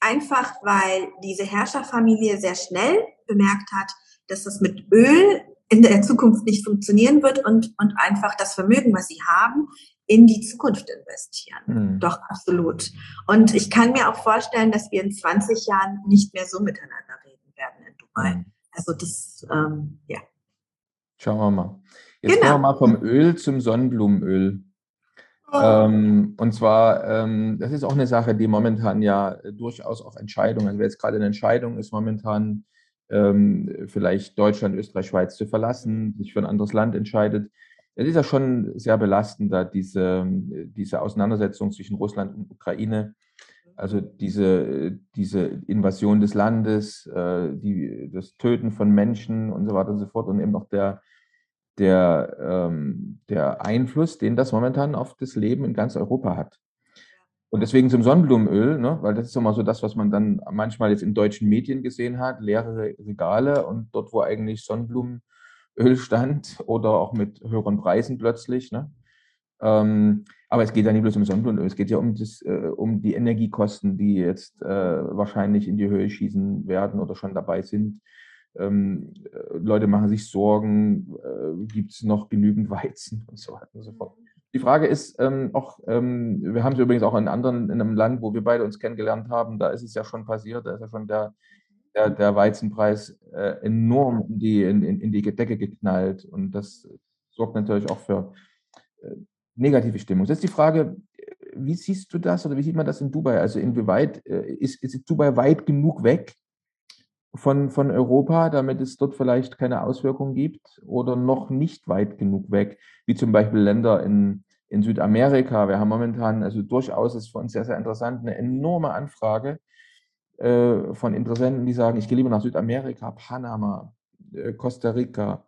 [0.07, 3.91] einfach weil diese Herrscherfamilie sehr schnell bemerkt hat,
[4.29, 8.95] dass das mit Öl in der Zukunft nicht funktionieren wird und, und einfach das Vermögen,
[8.95, 9.69] was sie haben,
[10.07, 11.63] in die Zukunft investieren.
[11.67, 12.01] Mhm.
[12.01, 12.91] Doch, absolut.
[13.27, 17.15] Und ich kann mir auch vorstellen, dass wir in 20 Jahren nicht mehr so miteinander
[17.25, 18.35] reden werden in Dubai.
[18.37, 18.53] Mhm.
[18.71, 20.21] Also das, ähm, ja.
[21.17, 21.81] Schauen wir mal.
[22.21, 22.53] Jetzt genau.
[22.53, 24.63] kommen wir mal vom Öl zum Sonnenblumenöl.
[25.53, 30.69] Ähm, und zwar, ähm, das ist auch eine Sache, die momentan ja durchaus auch Entscheidungen,
[30.69, 32.65] also wer jetzt gerade eine Entscheidung ist, momentan
[33.11, 37.51] ähm, vielleicht Deutschland, Österreich, Schweiz zu verlassen, sich für ein anderes Land entscheidet.
[37.95, 43.15] Es ist ja schon sehr belastend, da diese, diese Auseinandersetzung zwischen Russland und Ukraine,
[43.77, 49.91] also diese, diese Invasion des Landes, äh, die, das Töten von Menschen und so weiter
[49.91, 51.03] und so fort und eben auch der,
[51.79, 56.59] der, ähm, der Einfluss, den das momentan auf das Leben in ganz Europa hat.
[57.49, 60.91] Und deswegen zum Sonnenblumenöl, ne, weil das ist immer so das, was man dann manchmal
[60.91, 65.21] jetzt in deutschen Medien gesehen hat, leere Regale und dort, wo eigentlich Sonnenblumenöl
[65.97, 68.73] stand oder auch mit höheren Preisen plötzlich.
[68.73, 68.91] Ne.
[69.61, 72.69] Ähm, aber es geht ja nicht bloß um Sonnenblumenöl, es geht ja um, das, äh,
[72.69, 77.63] um die Energiekosten, die jetzt äh, wahrscheinlich in die Höhe schießen werden oder schon dabei
[77.63, 78.01] sind.
[78.59, 83.69] Ähm, äh, Leute machen sich Sorgen, äh, gibt es noch genügend Weizen und so weiter
[83.73, 84.17] und so fort.
[84.55, 87.95] Die Frage ist ähm, auch, ähm, wir haben es übrigens auch in anderen, in einem
[87.95, 90.81] Land, wo wir beide uns kennengelernt haben, da ist es ja schon passiert, da ist
[90.81, 91.35] ja schon der,
[91.95, 96.89] der, der Weizenpreis äh, enorm in die, in, in die Decke geknallt und das
[97.31, 98.33] sorgt natürlich auch für
[99.03, 99.17] äh,
[99.57, 100.27] negative Stimmung.
[100.27, 100.97] Jetzt die Frage,
[101.55, 103.39] wie siehst du das oder wie sieht man das in Dubai?
[103.39, 106.35] Also inwieweit äh, ist, ist Dubai weit genug weg
[107.37, 112.51] von, von Europa, damit es dort vielleicht keine Auswirkungen gibt oder noch nicht weit genug
[112.51, 115.69] weg, wie zum Beispiel Länder in, in Südamerika.
[115.69, 119.59] Wir haben momentan, also durchaus ist für uns sehr, sehr interessant, eine enorme Anfrage
[120.39, 123.93] äh, von Interessenten, die sagen, ich gehe lieber nach Südamerika, Panama,
[124.33, 125.45] äh, Costa Rica,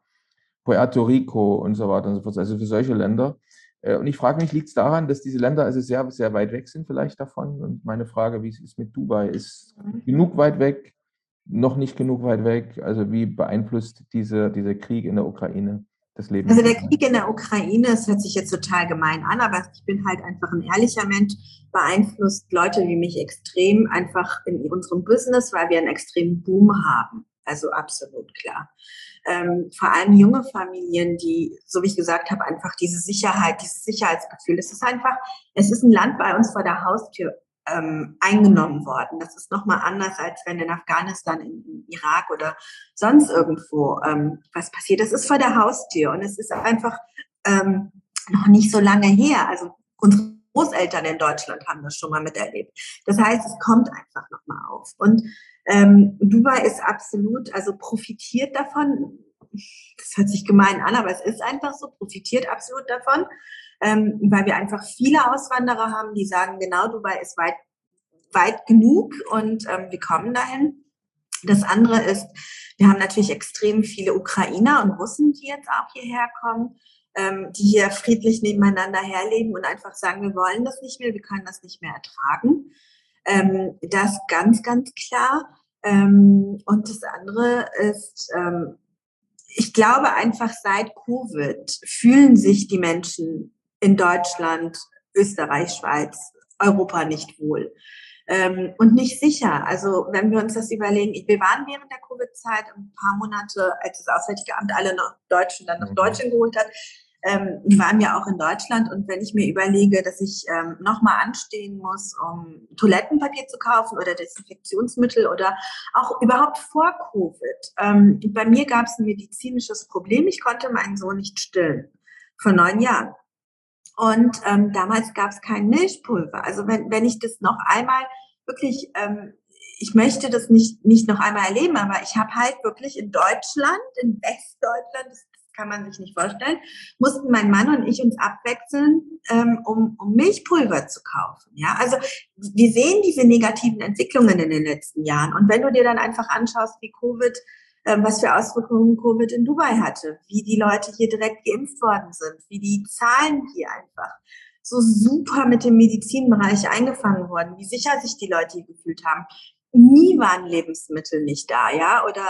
[0.65, 3.37] Puerto Rico und so weiter und so fort, also für solche Länder.
[3.83, 6.53] Äh, und ich frage mich, liegt es daran, dass diese Länder also sehr, sehr weit
[6.53, 7.61] weg sind vielleicht davon?
[7.61, 10.95] Und meine Frage, wie es ist mit Dubai, ist genug weit weg,
[11.49, 12.81] noch nicht genug weit weg?
[12.83, 15.85] Also wie beeinflusst diese, dieser Krieg in der Ukraine
[16.15, 16.49] das Leben?
[16.49, 19.85] Also der Krieg in der Ukraine, das hört sich jetzt total gemein an, aber ich
[19.85, 21.35] bin halt einfach ein ehrlicher Mensch,
[21.73, 27.25] beeinflusst Leute wie mich extrem einfach in unserem Business, weil wir einen extremen Boom haben.
[27.45, 28.71] Also absolut klar.
[29.27, 33.85] Ähm, vor allem junge Familien, die, so wie ich gesagt habe, einfach diese Sicherheit, dieses
[33.85, 34.59] Sicherheitsgefühl.
[34.59, 35.17] Es ist einfach,
[35.55, 37.33] es ist ein Land bei uns vor der Haustür
[37.73, 39.19] ähm, eingenommen worden.
[39.19, 42.57] Das ist nochmal anders, als wenn in Afghanistan, in, in Irak oder
[42.95, 45.01] sonst irgendwo ähm, was passiert.
[45.01, 46.99] Das ist vor der Haustür und es ist einfach
[47.47, 47.93] ähm,
[48.31, 49.49] noch nicht so lange her.
[49.49, 52.77] Also unsere Großeltern in Deutschland haben das schon mal miterlebt.
[53.07, 54.93] Das heißt, es kommt einfach nochmal auf.
[54.99, 55.23] Und
[55.67, 59.19] ähm, Dubai ist absolut, also profitiert davon.
[59.53, 63.25] Das hört sich gemein an, aber es ist einfach so, profitiert absolut davon,
[63.81, 67.57] ähm, weil wir einfach viele Auswanderer haben, die sagen, genau, Dubai ist weit,
[68.33, 70.85] weit genug und ähm, wir kommen dahin.
[71.45, 72.27] Das andere ist,
[72.79, 76.77] wir haben natürlich extrem viele Ukrainer und Russen, die jetzt auch hierher kommen
[77.19, 81.21] ähm, die hier friedlich nebeneinander herleben und einfach sagen, wir wollen das nicht mehr, wir
[81.21, 82.71] können das nicht mehr ertragen.
[83.25, 85.49] Ähm, das ganz, ganz klar.
[85.83, 88.79] Ähm, und das andere ist, ähm,
[89.49, 94.79] ich glaube einfach seit Covid fühlen sich die Menschen in Deutschland,
[95.15, 97.73] Österreich, Schweiz, Europa nicht wohl
[98.29, 99.67] ähm, und nicht sicher.
[99.67, 104.05] Also wenn wir uns das überlegen, wir waren während der Covid-Zeit ein paar Monate, als
[104.05, 105.97] das Auswärtige Amt alle nach Deutschland, dann nach mhm.
[105.97, 106.67] Deutschland geholt hat,
[107.23, 111.21] ähm, waren ja auch in Deutschland und wenn ich mir überlege, dass ich ähm, nochmal
[111.25, 115.57] anstehen muss, um Toilettenpapier zu kaufen oder Desinfektionsmittel oder
[115.95, 117.73] auch überhaupt vor Covid.
[117.81, 120.29] Ähm, bei mir gab es ein medizinisches Problem.
[120.29, 121.91] Ich konnte meinen Sohn nicht stillen.
[122.41, 123.15] Vor neun Jahren.
[123.99, 126.45] Und ähm, damals gab es kein Milchpulver.
[126.45, 128.05] Also wenn, wenn ich das noch einmal
[128.47, 129.35] wirklich, ähm,
[129.81, 133.81] ich möchte das nicht, nicht noch einmal erleben, aber ich habe halt wirklich in Deutschland,
[134.01, 135.27] in Westdeutschland, das
[135.57, 136.59] kann man sich nicht vorstellen,
[137.01, 141.51] mussten mein Mann und ich uns abwechseln, ähm, um, um Milchpulver zu kaufen.
[141.55, 141.97] Ja, also
[142.37, 145.35] wir sehen diese negativen Entwicklungen in den letzten Jahren.
[145.35, 147.37] Und wenn du dir dann einfach anschaust, wie Covid,
[148.03, 152.45] was für Auswirkungen Covid in Dubai hatte, wie die Leute hier direkt geimpft worden sind,
[152.49, 154.13] wie die Zahlen hier einfach
[154.63, 159.25] so super mit dem Medizinbereich eingefangen wurden, wie sicher sich die Leute hier gefühlt haben.
[159.73, 162.25] Nie waren Lebensmittel nicht da, ja, oder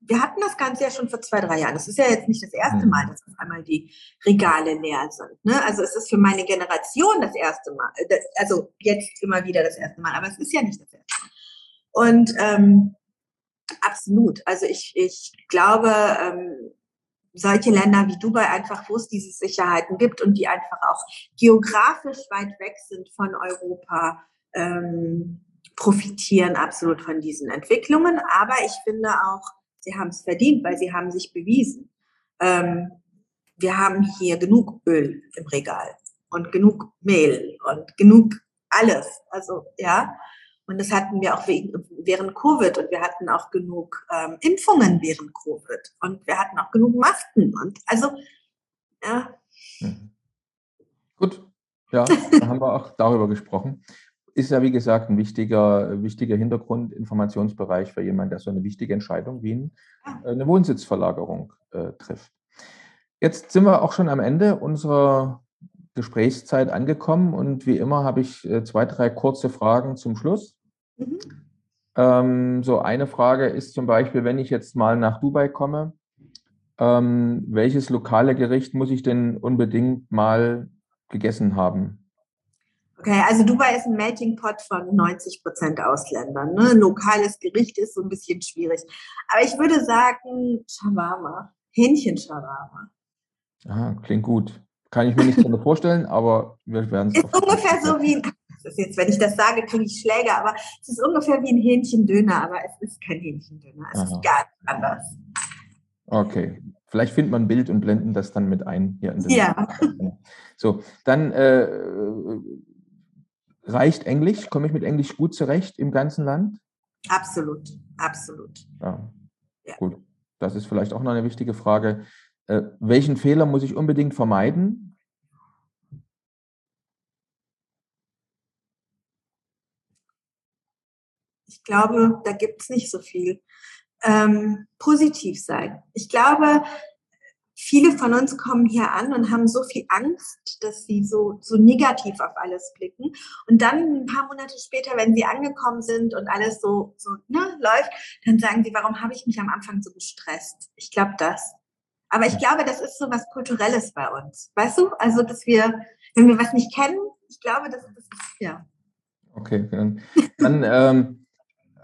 [0.00, 1.74] wir hatten das Ganze ja schon vor zwei, drei Jahren.
[1.74, 3.92] Das ist ja jetzt nicht das erste Mal, dass auf einmal die
[4.24, 5.44] Regale leer sind.
[5.44, 5.62] Ne?
[5.64, 9.76] Also es ist für meine Generation das erste Mal, äh, also jetzt immer wieder das
[9.76, 11.30] erste Mal, aber es ist ja nicht das erste Mal.
[11.92, 12.94] Und ähm,
[13.82, 14.40] absolut.
[14.46, 16.72] Also ich, ich glaube, ähm,
[17.34, 21.02] solche Länder wie Dubai einfach, wo es diese Sicherheiten gibt und die einfach auch
[21.38, 24.22] geografisch weit weg sind von Europa,
[24.54, 25.44] ähm,
[25.76, 28.20] profitieren absolut von diesen Entwicklungen.
[28.30, 29.42] Aber ich finde auch,
[29.80, 31.90] sie haben es verdient, weil sie haben sich bewiesen.
[32.40, 32.90] Ähm,
[33.56, 35.96] wir haben hier genug Öl im Regal
[36.30, 38.34] und genug Mehl und genug
[38.70, 39.20] alles.
[39.30, 40.16] Also ja,
[40.68, 45.34] und das hatten wir auch während Covid und wir hatten auch genug ähm, Impfungen während
[45.34, 48.10] Covid und wir hatten auch genug Masken und also
[49.02, 49.34] ja.
[49.80, 50.10] Mhm.
[51.16, 51.42] Gut,
[51.90, 53.82] ja, da haben wir auch darüber gesprochen
[54.38, 58.94] ist ja, wie gesagt, ein wichtiger, wichtiger Hintergrund, Informationsbereich für jemanden, der so eine wichtige
[58.94, 62.32] Entscheidung wie äh, eine Wohnsitzverlagerung äh, trifft.
[63.20, 65.42] Jetzt sind wir auch schon am Ende unserer
[65.94, 70.56] Gesprächszeit angekommen und wie immer habe ich äh, zwei, drei kurze Fragen zum Schluss.
[70.98, 71.18] Mhm.
[71.96, 75.94] Ähm, so eine Frage ist zum Beispiel, wenn ich jetzt mal nach Dubai komme,
[76.78, 80.68] ähm, welches lokale Gericht muss ich denn unbedingt mal
[81.08, 82.08] gegessen haben?
[82.98, 86.54] Okay, also Dubai ist ein Melting Pot von 90 Prozent Ausländern.
[86.54, 86.74] Ne?
[86.74, 88.80] Lokales Gericht ist so ein bisschen schwierig.
[89.28, 92.90] Aber ich würde sagen Shawarma, Hähnchen-Shawarma.
[93.68, 94.60] Ah, klingt gut.
[94.90, 97.22] Kann ich mir nicht so vorstellen, aber wir werden es.
[97.22, 98.22] Ist ungefähr so wie ein,
[98.68, 101.58] das jetzt, wenn ich das sage, kriege ich Schläge, aber es ist ungefähr wie ein
[101.58, 103.86] Hähnchendöner, aber es ist kein Hähnchendöner.
[103.92, 104.04] Es Aha.
[104.04, 105.16] ist ganz anders.
[106.06, 109.68] Okay, vielleicht findet man ein Bild und blenden das dann mit ein hier in Ja.
[110.56, 111.68] So, dann äh,
[113.68, 114.48] Reicht Englisch?
[114.48, 116.58] Komme ich mit Englisch gut zurecht im ganzen Land?
[117.08, 118.66] Absolut, absolut.
[118.80, 119.12] Ja,
[119.64, 119.76] ja.
[119.76, 119.96] gut.
[120.38, 122.04] Das ist vielleicht auch noch eine wichtige Frage.
[122.46, 124.87] Äh, welchen Fehler muss ich unbedingt vermeiden?
[131.68, 133.40] Glaube, da gibt es nicht so viel.
[134.02, 135.82] Ähm, positiv sein.
[135.92, 136.62] Ich glaube,
[137.54, 141.56] viele von uns kommen hier an und haben so viel Angst, dass sie so, so
[141.56, 143.12] negativ auf alles blicken.
[143.48, 147.58] Und dann ein paar Monate später, wenn sie angekommen sind und alles so, so ne,
[147.60, 147.90] läuft,
[148.24, 150.70] dann sagen sie, warum habe ich mich am Anfang so gestresst?
[150.76, 151.54] Ich glaube das.
[152.08, 154.52] Aber ich glaube, das ist so was Kulturelles bei uns.
[154.54, 154.90] Weißt du?
[154.98, 155.80] Also, dass wir,
[156.14, 156.98] wenn wir was nicht kennen,
[157.28, 158.08] ich glaube, das, ist,
[158.38, 158.64] ja.
[159.34, 160.00] Okay, dann,
[160.38, 161.27] dann ähm, äh,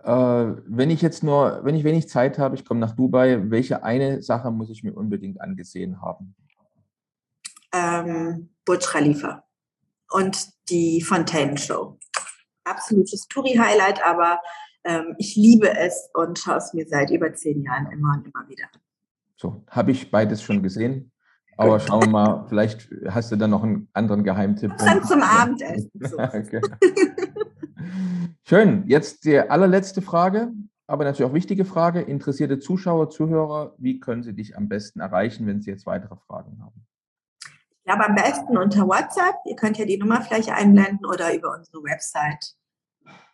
[0.06, 4.22] wenn ich jetzt nur, wenn ich wenig Zeit habe, ich komme nach Dubai, welche eine
[4.22, 6.34] Sache muss ich mir unbedingt angesehen haben?
[7.72, 9.44] Ähm, Burj Khalifa
[10.10, 11.98] und die Fontaine Show.
[12.64, 14.40] Absolutes Touri-Highlight, aber
[14.84, 18.48] ähm, ich liebe es und schaue es mir seit über zehn Jahren immer und immer
[18.48, 18.80] wieder an.
[19.36, 21.10] So, habe ich beides schon gesehen.
[21.56, 24.72] Aber schauen wir mal, vielleicht hast du da noch einen anderen Geheimtipp.
[24.78, 25.90] Dann zum Abendessen.
[26.00, 26.18] So.
[26.18, 26.60] okay.
[28.44, 28.84] Schön.
[28.86, 30.52] Jetzt die allerletzte Frage,
[30.86, 32.00] aber natürlich auch wichtige Frage.
[32.00, 36.62] Interessierte Zuschauer, Zuhörer, wie können sie dich am besten erreichen, wenn sie jetzt weitere Fragen
[36.62, 36.86] haben?
[37.40, 39.36] Ich glaube am besten unter WhatsApp.
[39.46, 42.54] Ihr könnt ja die Nummer vielleicht einblenden oder über unsere Website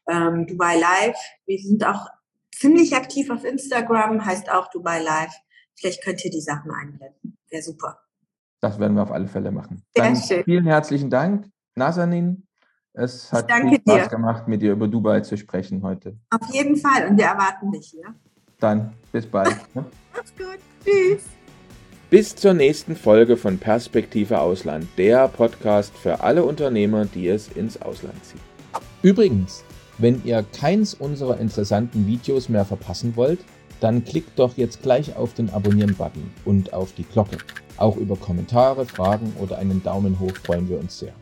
[0.09, 1.17] ähm, Dubai Live.
[1.47, 2.09] Wir sind auch
[2.53, 5.35] ziemlich aktiv auf Instagram, heißt auch Dubai Live.
[5.75, 7.39] Vielleicht könnt ihr die Sachen einblenden.
[7.49, 8.01] Wäre super.
[8.61, 9.83] Das werden wir auf alle Fälle machen.
[9.95, 10.45] Sehr Dann schön.
[10.45, 12.47] Vielen herzlichen Dank, Nazanin.
[12.93, 14.09] Es hat viel Spaß dir.
[14.09, 16.17] gemacht, mit dir über Dubai zu sprechen heute.
[16.31, 18.15] Auf jeden Fall und wir erwarten dich hier.
[18.59, 19.57] Dann bis bald.
[19.75, 19.85] Ne?
[20.15, 20.59] Mach's gut.
[20.85, 21.23] Tschüss.
[22.11, 27.81] Bis zur nächsten Folge von Perspektive Ausland, der Podcast für alle Unternehmer, die es ins
[27.81, 28.41] Ausland ziehen.
[29.03, 29.63] Übrigens,
[29.99, 33.39] wenn ihr keins unserer interessanten Videos mehr verpassen wollt,
[33.79, 37.39] dann klickt doch jetzt gleich auf den Abonnieren-Button und auf die Glocke.
[37.77, 41.15] Auch über Kommentare, Fragen oder einen Daumen hoch freuen wir uns sehr.